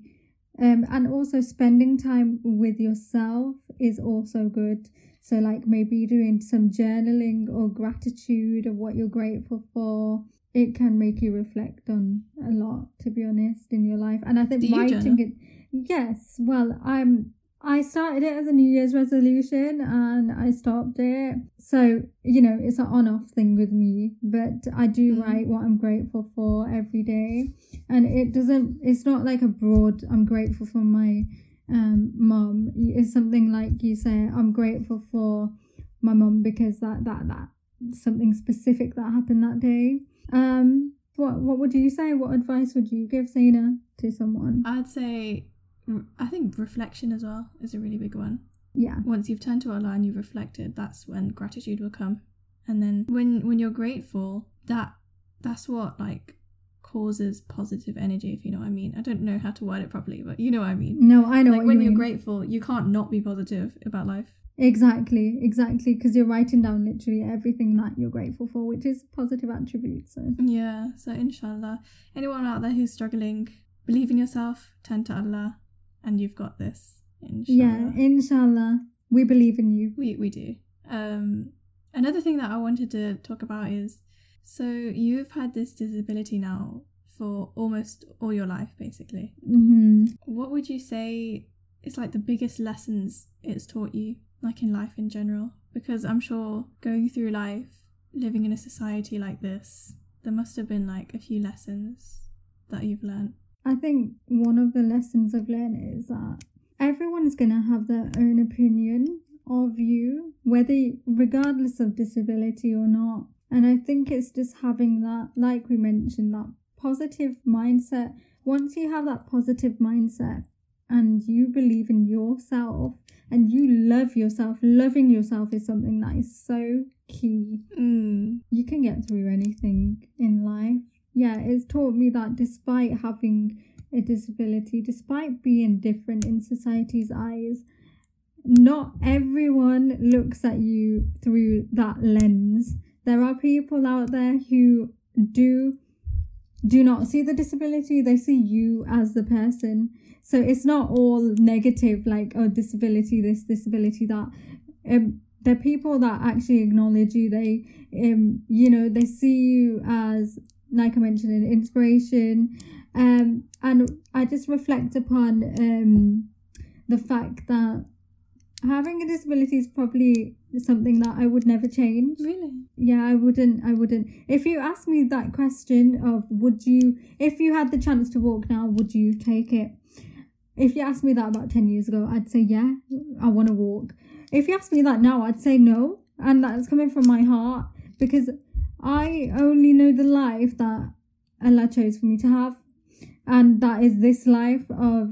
Um, 0.60 0.86
and 0.90 1.08
also 1.08 1.42
spending 1.42 1.98
time 1.98 2.40
with 2.44 2.80
yourself 2.80 3.56
is 3.80 4.00
also 4.00 4.50
good. 4.50 4.90
So, 5.22 5.38
like 5.50 5.68
maybe 5.68 6.08
doing 6.08 6.40
some 6.42 6.70
journaling 6.80 7.50
or 7.50 7.70
gratitude 7.70 8.66
of 8.66 8.76
what 8.76 8.96
you're 8.96 9.16
grateful 9.22 9.62
for. 9.74 10.24
It 10.54 10.74
can 10.74 10.98
make 10.98 11.22
you 11.22 11.32
reflect 11.44 11.90
on 11.90 12.24
a 12.44 12.50
lot, 12.64 12.88
to 13.04 13.12
be 13.12 13.24
honest, 13.24 13.72
in 13.72 13.84
your 13.86 13.98
life. 13.98 14.22
And 14.26 14.40
I 14.40 14.46
think 14.46 14.64
writing 14.76 15.02
journal? 15.02 15.20
it, 15.20 15.34
yes. 15.72 16.36
Well, 16.40 16.70
I'm. 16.84 17.34
I 17.68 17.82
started 17.82 18.24
it 18.24 18.32
as 18.38 18.48
a 18.48 18.54
New 18.54 18.70
Year's 18.70 18.94
resolution 18.94 19.82
and 19.82 20.32
I 20.32 20.52
stopped 20.52 20.98
it. 21.00 21.36
So, 21.60 22.02
you 22.24 22.42
know, 22.42 22.58
it's 22.62 22.80
an 22.80 22.86
on 22.86 23.08
off 23.10 23.30
thing 23.32 23.58
with 23.58 23.74
me, 23.74 24.14
but 24.24 24.68
I 24.74 24.88
do 24.88 25.16
Mhm. 25.16 25.22
write 25.22 25.48
what 25.48 25.64
I'm 25.66 25.76
grateful 25.78 26.24
for 26.34 26.70
every 26.70 27.04
day. 27.04 27.54
And 27.90 28.06
it 28.06 28.32
doesn't, 28.32 28.80
it's 28.82 29.06
not 29.06 29.26
like 29.26 29.42
a 29.42 29.50
broad, 29.50 30.04
I'm 30.10 30.24
grateful 30.24 30.66
for 30.66 30.80
my 31.00 31.26
um, 31.70 32.14
mum. 32.16 32.72
It's 32.78 33.12
something 33.12 33.52
like 33.52 33.84
you 33.84 33.96
say, 33.98 34.30
I'm 34.38 34.54
grateful 34.54 35.00
for 35.00 35.52
my 36.02 36.14
mum 36.14 36.42
because 36.42 36.80
that, 36.80 37.04
that, 37.04 37.28
that, 37.28 37.50
something 37.92 38.34
specific 38.34 38.96
that 38.96 39.12
happened 39.12 39.44
that 39.44 39.60
day. 39.60 40.00
Um, 40.32 40.94
what, 41.18 41.36
what 41.42 41.60
would 41.60 41.74
you 41.74 41.90
say? 41.90 42.14
What 42.14 42.34
advice 42.34 42.74
would 42.76 42.92
you 42.94 43.08
give, 43.08 43.26
Zaina, 43.26 43.78
to 43.98 44.10
someone? 44.12 44.64
I'd 44.66 44.88
say 44.88 45.48
Mm, 45.90 46.06
I 46.20 46.28
think 46.28 46.58
reflection 46.58 47.12
as 47.12 47.24
well 47.24 47.50
is 47.62 47.74
a 47.74 47.80
really 47.80 47.98
big 47.98 48.16
one. 48.16 48.40
Yeah. 48.74 48.98
Once 49.06 49.30
you've 49.30 49.40
turned 49.40 49.62
to 49.64 49.72
Allah 49.72 49.90
and 49.90 50.06
you've 50.06 50.16
reflected, 50.18 50.76
that's 50.76 51.08
when 51.08 51.30
gratitude 51.30 51.80
will 51.80 51.90
come. 51.90 52.22
And 52.68 52.82
then 52.84 53.06
when 53.08 53.48
when 53.48 53.60
you're 53.60 53.70
grateful, 53.72 54.48
that 54.66 54.94
that's 55.42 55.68
what 55.70 56.00
like 56.00 56.36
causes 56.84 57.42
positive 57.42 57.98
energy, 57.98 58.34
if 58.34 58.46
you 58.46 58.52
know 58.52 58.60
what 58.60 58.68
I 58.68 58.70
mean. 58.72 58.94
I 58.98 59.02
don't 59.02 59.22
know 59.22 59.38
how 59.40 59.52
to 59.52 59.66
word 59.66 59.82
it 59.82 59.90
properly, 59.90 60.22
but 60.24 60.40
you 60.40 60.52
know 60.52 60.60
what 60.62 60.70
I 60.70 60.76
mean. 60.76 60.98
No, 61.02 61.26
I 61.26 61.44
know 61.44 61.52
like 61.52 61.66
when 61.66 61.78
you 61.78 61.84
you're 61.84 61.92
mean. 61.92 61.98
grateful, 61.98 62.44
you 62.46 62.62
can't 62.62 62.90
not 62.90 63.12
be 63.12 63.22
positive 63.22 63.78
about 63.86 64.08
life. 64.08 64.30
Exactly, 64.58 65.38
exactly, 65.42 65.94
because 65.94 66.16
you're 66.16 66.26
writing 66.26 66.62
down 66.64 66.84
literally 66.86 67.22
everything 67.24 67.78
that 67.78 67.94
you're 67.98 68.10
grateful 68.10 68.48
for, 68.48 68.66
which 68.66 68.86
is 68.86 69.04
positive 69.16 69.50
attributes. 69.50 70.16
So 70.16 70.34
Yeah, 70.40 70.88
so 70.98 71.12
inshallah, 71.12 71.80
anyone 72.16 72.46
out 72.46 72.62
there 72.64 72.72
who's 72.72 72.92
struggling, 72.94 73.48
believe 73.86 74.10
in 74.10 74.18
yourself, 74.18 74.76
turn 74.84 75.04
to 75.06 75.14
Allah, 75.14 75.58
and 76.08 76.20
you've 76.22 76.36
got 76.36 76.58
this. 76.58 77.02
Inshallah. 77.22 77.46
yeah, 77.48 77.92
inshallah, 77.96 78.80
we 79.12 79.24
believe 79.24 79.60
in 79.60 79.70
you. 79.72 79.94
We 79.98 80.16
we 80.16 80.30
do. 80.30 80.56
Um, 80.90 81.52
another 81.94 82.22
thing 82.22 82.38
that 82.38 82.50
I 82.50 82.58
wanted 82.58 82.90
to 82.92 83.16
talk 83.16 83.42
about 83.44 83.72
is 83.72 84.00
so 84.44 84.64
you've 84.64 85.32
had 85.32 85.54
this 85.54 85.74
disability 85.74 86.38
now 86.40 86.84
for 87.18 87.52
almost 87.56 88.06
all 88.22 88.32
your 88.32 88.46
life, 88.46 88.70
basically. 88.80 89.34
hmm 89.46 90.06
What 90.26 90.52
would 90.52 90.70
you 90.70 90.80
say 90.80 91.48
is 91.84 91.98
like 91.98 92.12
the 92.14 92.20
biggest 92.32 92.60
lessons 92.60 93.28
it's 93.44 93.66
taught 93.66 93.94
you, 93.94 94.16
like 94.42 94.62
in 94.62 94.72
life 94.72 94.94
in 94.98 95.10
general? 95.10 95.52
Because 95.74 96.06
I'm 96.06 96.22
sure 96.22 96.66
going 96.82 97.10
through 97.10 97.32
life, 97.32 97.84
living 98.14 98.46
in 98.46 98.54
a 98.54 98.58
society 98.58 99.20
like 99.20 99.42
this, 99.42 99.94
there 100.24 100.34
must 100.34 100.56
have 100.56 100.68
been 100.68 100.88
like 100.88 101.14
a 101.14 101.20
few 101.20 101.42
lessons 101.42 102.22
that 102.70 102.84
you've 102.84 103.04
learned. 103.04 103.34
I 103.68 103.76
think 103.76 104.14
one 104.30 104.58
of 104.58 104.72
the 104.72 104.82
lessons 104.82 105.36
I've 105.36 105.50
learned 105.50 105.78
is 106.00 106.08
that 106.08 106.40
everyone's 106.80 107.36
gonna 107.36 107.62
have 107.62 107.88
their 107.88 108.10
own 108.18 108.40
opinion 108.40 109.20
of 109.46 109.78
you, 109.78 110.34
whether 110.44 110.92
regardless 111.06 111.82
of 111.82 111.98
disability 111.98 112.74
or 112.74 112.88
not. 112.88 113.26
And 113.52 113.66
I 113.66 113.76
think 113.76 114.10
it's 114.10 114.32
just 114.32 114.56
having 114.62 115.02
that, 115.02 115.32
like 115.36 115.68
we 115.68 115.76
mentioned, 115.76 116.34
that 116.34 116.50
positive 116.78 117.36
mindset. 117.46 118.14
Once 118.46 118.78
you 118.78 118.90
have 118.90 119.04
that 119.06 119.28
positive 119.28 119.74
mindset 119.82 120.46
and 120.90 121.22
you 121.24 121.48
believe 121.50 121.90
in 121.90 122.06
yourself 122.06 122.94
and 123.30 123.52
you 123.52 123.68
love 123.68 124.16
yourself, 124.16 124.60
loving 124.62 125.10
yourself 125.10 125.50
is 125.52 125.66
something 125.66 126.00
that 126.00 126.16
is 126.16 126.40
so 126.40 126.86
key 127.10 127.62
Mm. 127.78 128.42
you 128.50 128.66
can 128.66 128.82
get 128.82 129.08
through 129.08 129.28
anything 129.30 130.06
in 130.18 130.44
life. 130.44 130.97
Yeah, 131.18 131.40
it's 131.40 131.66
taught 131.66 131.96
me 131.96 132.12
that 132.12 132.36
despite 132.36 133.00
having 133.02 133.64
a 133.92 134.02
disability, 134.02 134.82
despite 134.82 135.42
being 135.42 135.80
different 135.80 136.26
in 136.26 136.42
society's 136.42 137.12
eyes, 137.12 137.64
not 138.46 138.92
everyone 139.04 139.98
looks 140.00 140.46
at 140.46 140.60
you 140.60 141.08
through 141.24 141.68
that 141.74 142.04
lens. 142.04 142.76
there 143.06 143.24
are 143.24 143.34
people 143.36 143.88
out 143.88 144.12
there 144.12 144.38
who 144.50 144.94
do 145.32 145.74
do 146.66 146.84
not 146.84 147.08
see 147.08 147.22
the 147.24 147.34
disability 147.34 148.02
they 148.02 148.18
see 148.18 148.38
you 148.38 148.86
as 148.88 149.14
the 149.14 149.24
person 149.24 149.90
so 150.22 150.38
it's 150.40 150.66
not 150.66 150.90
all 150.90 151.22
negative 151.40 152.06
like 152.06 152.34
oh 152.36 152.48
disability 152.48 153.22
this 153.22 153.44
disability 153.44 154.06
that 154.06 154.28
um 154.90 155.22
they're 155.42 155.56
people 155.56 155.98
that 156.00 156.20
actually 156.22 156.62
acknowledge 156.62 157.14
you 157.14 157.30
they 157.30 157.64
um 158.04 158.42
you 158.50 158.70
know 158.70 158.90
they 158.90 159.06
see 159.06 159.38
you 159.52 159.82
as 159.88 160.38
like 160.72 160.96
i 160.98 161.00
mentioned 161.00 161.32
an 161.32 161.52
inspiration 161.52 162.58
um 162.96 163.44
and 163.64 164.02
i 164.14 164.26
just 164.26 164.48
reflect 164.48 164.96
upon 164.96 165.44
um 165.60 166.30
the 166.88 166.98
fact 166.98 167.48
that 167.48 167.86
having 168.64 169.02
a 169.02 169.08
disability 169.08 169.58
is 169.58 169.68
probably 169.68 170.36
something 170.58 171.00
that 171.02 171.16
I 171.18 171.28
would 171.28 171.46
never 171.46 171.68
change. 171.68 172.20
Really? 172.20 172.52
Yeah, 172.76 173.06
I 173.06 173.16
wouldn't. 173.16 173.64
I 173.64 173.74
wouldn't. 173.74 174.08
If 174.28 174.46
you 174.46 174.60
ask 174.60 174.88
me 174.88 175.04
that 175.04 175.34
question 175.34 176.02
of 176.04 176.24
would 176.30 176.66
you, 176.66 176.98
if 177.20 177.40
you 177.40 177.54
had 177.54 177.72
the 177.72 177.78
chance 177.78 178.10
to 178.12 178.20
walk 178.20 178.50
now, 178.50 178.66
would 178.66 178.94
you 178.94 179.14
take 179.14 179.54
it? 179.54 179.72
If 180.56 180.76
you 180.76 180.82
asked 180.82 181.04
me 181.04 181.14
that 181.14 181.28
about 181.28 181.52
10 181.52 181.68
years 181.68 181.88
ago, 181.88 182.10
I'd 182.12 182.30
say, 182.30 182.40
yeah, 182.40 182.74
I 183.22 183.28
want 183.28 183.48
to 183.48 183.54
walk. 183.54 183.94
If 184.32 184.48
you 184.48 184.56
ask 184.56 184.72
me 184.72 184.82
that 184.82 185.02
now, 185.02 185.24
I'd 185.24 185.40
say 185.40 185.58
no. 185.58 186.00
And 186.18 186.44
that's 186.44 186.68
coming 186.68 186.90
from 186.90 187.06
my 187.06 187.22
heart 187.22 187.68
because 188.00 188.32
I 188.88 189.32
only 189.38 189.74
know 189.74 189.92
the 189.92 190.06
life 190.06 190.58
that 190.60 190.94
Allah 191.44 191.68
chose 191.68 191.98
for 191.98 192.06
me 192.06 192.18
to 192.20 192.28
have. 192.28 192.56
And 193.28 193.60
that 193.60 193.84
is 193.84 194.00
this 194.00 194.26
life 194.26 194.66
of 194.72 195.12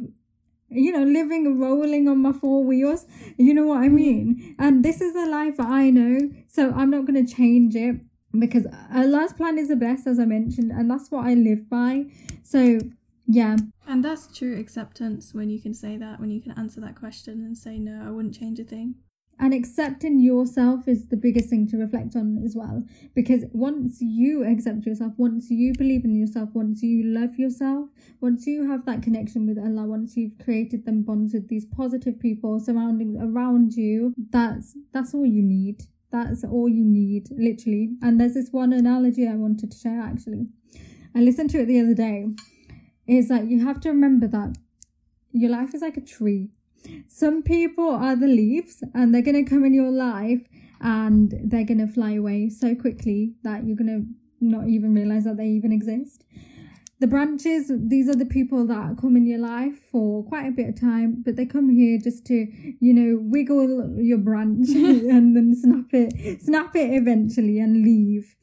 you 0.70 0.92
know, 0.92 1.04
living, 1.04 1.60
rolling 1.60 2.08
on 2.08 2.22
my 2.22 2.32
four 2.32 2.64
wheels. 2.64 3.06
You 3.38 3.54
know 3.54 3.66
what 3.66 3.82
I 3.82 3.90
mm. 3.90 3.94
mean? 3.94 4.56
And 4.58 4.84
this 4.84 5.02
is 5.02 5.14
the 5.14 5.26
life 5.26 5.58
that 5.58 5.68
I 5.68 5.90
know. 5.90 6.32
So 6.48 6.72
I'm 6.72 6.90
not 6.90 7.06
going 7.06 7.26
to 7.26 7.34
change 7.34 7.76
it 7.76 7.98
because 8.38 8.66
Allah's 8.94 9.34
plan 9.34 9.58
is 9.58 9.68
the 9.68 9.76
best, 9.76 10.08
as 10.08 10.20
I 10.20 10.26
mentioned, 10.26 10.72
and 10.72 10.90
that's 10.90 11.10
what 11.10 11.26
I 11.26 11.34
live 11.34 11.70
by. 11.70 12.06
So, 12.44 12.80
yeah. 13.28 13.56
And 13.88 14.04
that's 14.04 14.28
true 14.28 14.60
acceptance 14.60 15.34
when 15.34 15.50
you 15.50 15.62
can 15.62 15.74
say 15.74 15.98
that, 15.98 16.20
when 16.20 16.32
you 16.32 16.42
can 16.42 16.52
answer 16.54 16.82
that 16.82 16.96
question 16.96 17.44
and 17.44 17.58
say, 17.58 17.78
no, 17.78 18.06
I 18.06 18.12
wouldn't 18.12 18.38
change 18.38 18.60
a 18.60 18.64
thing 18.64 18.96
and 19.40 19.54
accepting 19.54 20.20
yourself 20.20 20.88
is 20.88 21.08
the 21.08 21.18
biggest 21.18 21.50
thing 21.50 21.68
to 21.68 21.78
reflect 21.78 22.16
on 22.16 22.42
as 22.44 22.56
well. 22.56 22.84
Because 23.14 23.44
once 23.52 23.98
you 24.02 24.44
accept 24.44 24.86
yourself 24.86 25.14
once 25.18 25.50
you 25.50 25.74
believe 25.74 26.06
in 26.06 26.16
yourself 26.16 26.50
once 26.54 26.82
you 26.82 27.04
love 27.04 27.38
yourself 27.38 27.90
once 28.22 28.48
you 28.48 28.70
have 28.70 28.86
that 28.86 29.02
connection 29.02 29.46
with 29.46 29.58
allah 29.58 29.84
once 29.84 30.16
you've 30.16 30.38
created 30.44 30.86
them 30.86 31.02
bonds 31.04 31.34
with 31.34 31.48
these 31.50 31.66
positive 31.66 32.20
people 32.20 32.60
surrounding 32.60 33.18
around 33.22 33.74
you 33.74 34.14
that's 34.30 34.78
that's 34.92 35.14
all 35.14 35.26
you 35.26 35.44
need. 35.44 35.84
That's 36.12 36.44
all 36.46 36.70
you 36.70 36.86
need 36.86 37.28
literally. 37.32 37.98
And 38.02 38.20
there's 38.20 38.36
this 38.36 38.50
one 38.52 38.72
analogy 38.72 39.28
i 39.28 39.36
wanted 39.36 39.72
to 39.72 39.78
share 39.78 40.00
actually. 40.02 40.48
I 41.14 41.20
listened 41.20 41.50
to 41.52 41.62
it 41.62 41.66
the 41.66 41.80
other 41.80 41.94
day. 41.94 42.28
Is 43.08 43.28
that 43.28 43.48
you 43.48 43.64
have 43.66 43.80
to 43.82 43.90
remember 43.90 44.28
that 44.28 44.58
your 45.32 45.52
life 45.52 45.76
is 45.76 45.82
like 45.82 45.98
a 45.98 46.02
tree 46.02 46.50
some 47.08 47.44
people 47.44 47.90
are 47.90 48.16
the 48.16 48.28
leaves 48.28 48.84
and 48.94 49.14
they're 49.14 49.22
going 49.22 49.44
to 49.44 49.50
come 49.50 49.66
in 49.66 49.74
your 49.74 49.92
life 49.92 50.48
and 50.82 51.34
they're 51.44 51.66
going 51.66 51.86
to 51.86 51.88
fly 51.88 52.14
away 52.14 52.50
so 52.50 52.76
quickly 52.76 53.34
that 53.44 53.66
you're 53.66 53.78
going 53.78 53.88
to 53.88 54.06
not 54.42 54.68
even 54.68 54.94
realize 54.94 55.24
that 55.24 55.38
they 55.38 55.48
even 55.48 55.72
exist. 55.72 56.24
The 57.00 57.08
branches, 57.08 57.70
these 57.76 58.08
are 58.08 58.16
the 58.16 58.26
people 58.26 58.66
that 58.68 58.98
come 59.02 59.18
in 59.18 59.26
your 59.26 59.40
life 59.40 59.78
for 59.92 60.24
quite 60.24 60.48
a 60.48 60.52
bit 60.52 60.70
of 60.70 60.80
time, 60.80 61.22
but 61.26 61.36
they 61.36 61.46
come 61.46 61.70
here 61.70 62.00
just 62.02 62.26
to, 62.28 62.48
you 62.80 62.94
know, 62.94 63.20
wiggle 63.22 64.00
your 64.00 64.18
branch 64.18 64.70
and 64.70 65.36
then 65.36 65.54
snap 65.54 65.94
it, 65.94 66.42
snap 66.42 66.76
it 66.76 66.94
eventually 66.94 67.60
and 67.60 67.84
leave. 67.84 68.36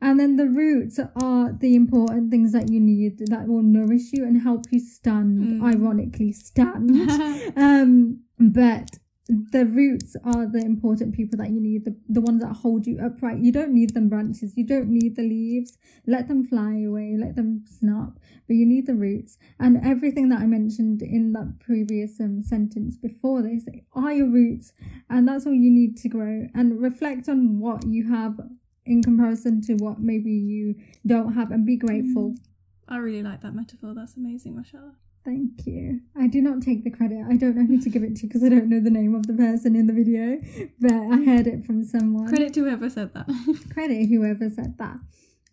And 0.00 0.20
then 0.20 0.36
the 0.36 0.48
roots 0.48 0.98
are 0.98 1.52
the 1.52 1.74
important 1.74 2.30
things 2.30 2.52
that 2.52 2.70
you 2.70 2.80
need 2.80 3.18
that 3.26 3.46
will 3.46 3.62
nourish 3.62 4.12
you 4.12 4.24
and 4.24 4.42
help 4.42 4.66
you 4.70 4.80
stand, 4.80 5.60
mm. 5.60 5.64
ironically, 5.64 6.32
stand. 6.32 7.10
um, 7.56 8.20
but 8.38 8.90
the 9.26 9.64
roots 9.64 10.16
are 10.22 10.46
the 10.46 10.58
important 10.58 11.14
people 11.14 11.38
that 11.38 11.50
you 11.50 11.60
need, 11.60 11.86
the, 11.86 11.96
the 12.08 12.20
ones 12.20 12.42
that 12.42 12.52
hold 12.56 12.86
you 12.86 12.98
upright. 13.02 13.38
You 13.38 13.52
don't 13.52 13.72
need 13.72 13.94
them 13.94 14.10
branches, 14.10 14.52
you 14.56 14.66
don't 14.66 14.88
need 14.88 15.16
the 15.16 15.22
leaves. 15.22 15.78
Let 16.06 16.28
them 16.28 16.44
fly 16.44 16.82
away, 16.82 17.16
let 17.18 17.34
them 17.34 17.64
snap, 17.66 18.18
but 18.46 18.56
you 18.56 18.66
need 18.66 18.86
the 18.86 18.94
roots. 18.94 19.38
And 19.58 19.80
everything 19.82 20.28
that 20.28 20.40
I 20.40 20.46
mentioned 20.46 21.00
in 21.00 21.32
that 21.32 21.58
previous 21.58 22.20
um, 22.20 22.42
sentence 22.42 22.98
before 22.98 23.40
this 23.40 23.66
are 23.94 24.12
your 24.12 24.28
roots, 24.28 24.74
and 25.08 25.26
that's 25.26 25.46
all 25.46 25.54
you 25.54 25.70
need 25.70 25.96
to 25.98 26.08
grow. 26.10 26.48
And 26.54 26.82
reflect 26.82 27.26
on 27.28 27.60
what 27.60 27.86
you 27.86 28.10
have 28.12 28.38
in 28.86 29.02
comparison 29.02 29.60
to 29.62 29.74
what 29.74 29.98
maybe 29.98 30.32
you 30.32 30.74
don't 31.06 31.34
have 31.34 31.50
and 31.50 31.66
be 31.66 31.76
grateful. 31.76 32.30
Mm. 32.30 32.38
I 32.88 32.96
really 32.98 33.22
like 33.22 33.40
that 33.42 33.54
metaphor. 33.54 33.94
That's 33.94 34.16
amazing, 34.16 34.56
mashallah. 34.56 34.96
Thank 35.24 35.66
you. 35.66 36.00
I 36.14 36.26
do 36.26 36.42
not 36.42 36.60
take 36.60 36.84
the 36.84 36.90
credit. 36.90 37.24
I 37.26 37.36
don't 37.36 37.56
know 37.56 37.64
who 37.64 37.80
to 37.80 37.88
give 37.88 38.02
it 38.02 38.14
to 38.16 38.26
because 38.26 38.44
I 38.44 38.50
don't 38.50 38.68
know 38.68 38.80
the 38.80 38.90
name 38.90 39.14
of 39.14 39.26
the 39.26 39.32
person 39.32 39.74
in 39.74 39.86
the 39.86 39.94
video, 39.94 40.38
but 40.80 40.92
I 40.92 41.24
heard 41.24 41.46
it 41.46 41.64
from 41.64 41.82
someone. 41.82 42.28
Credit 42.28 42.52
to 42.54 42.60
whoever 42.64 42.90
said 42.90 43.14
that. 43.14 43.26
credit 43.72 44.06
whoever 44.06 44.50
said 44.50 44.76
that. 44.78 44.98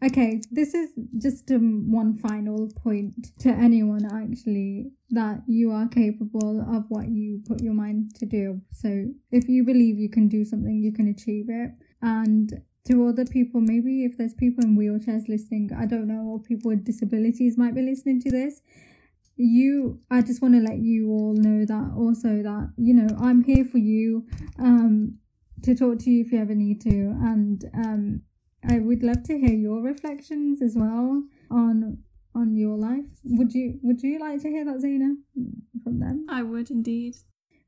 Okay, 0.03 0.41
this 0.51 0.73
is 0.73 0.89
just 1.19 1.51
um, 1.51 1.91
one 1.91 2.17
final 2.17 2.69
point 2.83 3.37
to 3.39 3.49
anyone 3.49 4.03
actually 4.03 4.91
that 5.11 5.43
you 5.47 5.71
are 5.71 5.87
capable 5.87 6.59
of 6.61 6.85
what 6.89 7.07
you 7.07 7.41
put 7.47 7.61
your 7.61 7.75
mind 7.75 8.15
to 8.15 8.25
do. 8.25 8.59
So 8.71 9.05
if 9.31 9.47
you 9.47 9.63
believe 9.63 9.99
you 9.99 10.09
can 10.09 10.27
do 10.27 10.43
something, 10.43 10.81
you 10.81 10.91
can 10.91 11.07
achieve 11.07 11.45
it. 11.49 11.71
And 12.01 12.61
to 12.85 13.07
other 13.07 13.25
people, 13.25 13.61
maybe 13.61 14.03
if 14.05 14.17
there's 14.17 14.33
people 14.33 14.63
in 14.63 14.77
wheelchairs 14.77 15.27
listening, 15.27 15.69
I 15.77 15.85
don't 15.85 16.07
know, 16.07 16.23
or 16.23 16.39
people 16.39 16.69
with 16.69 16.83
disabilities 16.83 17.57
might 17.57 17.75
be 17.75 17.81
listening 17.81 18.19
to 18.21 18.31
this. 18.31 18.61
You, 19.37 19.99
I 20.09 20.21
just 20.21 20.41
want 20.41 20.55
to 20.55 20.61
let 20.61 20.79
you 20.79 21.09
all 21.09 21.33
know 21.33 21.65
that 21.65 21.93
also 21.95 22.43
that, 22.43 22.73
you 22.77 22.93
know, 22.93 23.15
I'm 23.19 23.43
here 23.43 23.65
for 23.65 23.77
you 23.77 24.25
um, 24.59 25.17
to 25.63 25.75
talk 25.75 25.99
to 25.99 26.09
you 26.09 26.23
if 26.25 26.31
you 26.31 26.39
ever 26.39 26.55
need 26.55 26.81
to. 26.81 26.89
And 26.89 27.63
um, 27.73 28.21
I 28.67 28.79
would 28.79 29.03
love 29.03 29.23
to 29.23 29.37
hear 29.39 29.53
your 29.53 29.81
reflections 29.81 30.61
as 30.61 30.75
well 30.75 31.23
on 31.49 31.99
on 32.33 32.55
your 32.55 32.77
life. 32.77 33.05
Would 33.25 33.53
you 33.53 33.79
would 33.81 34.01
you 34.01 34.19
like 34.19 34.41
to 34.43 34.49
hear 34.49 34.63
that, 34.65 34.79
Zena, 34.79 35.15
from 35.83 35.99
them? 35.99 36.25
I 36.29 36.43
would 36.43 36.71
indeed 36.71 37.15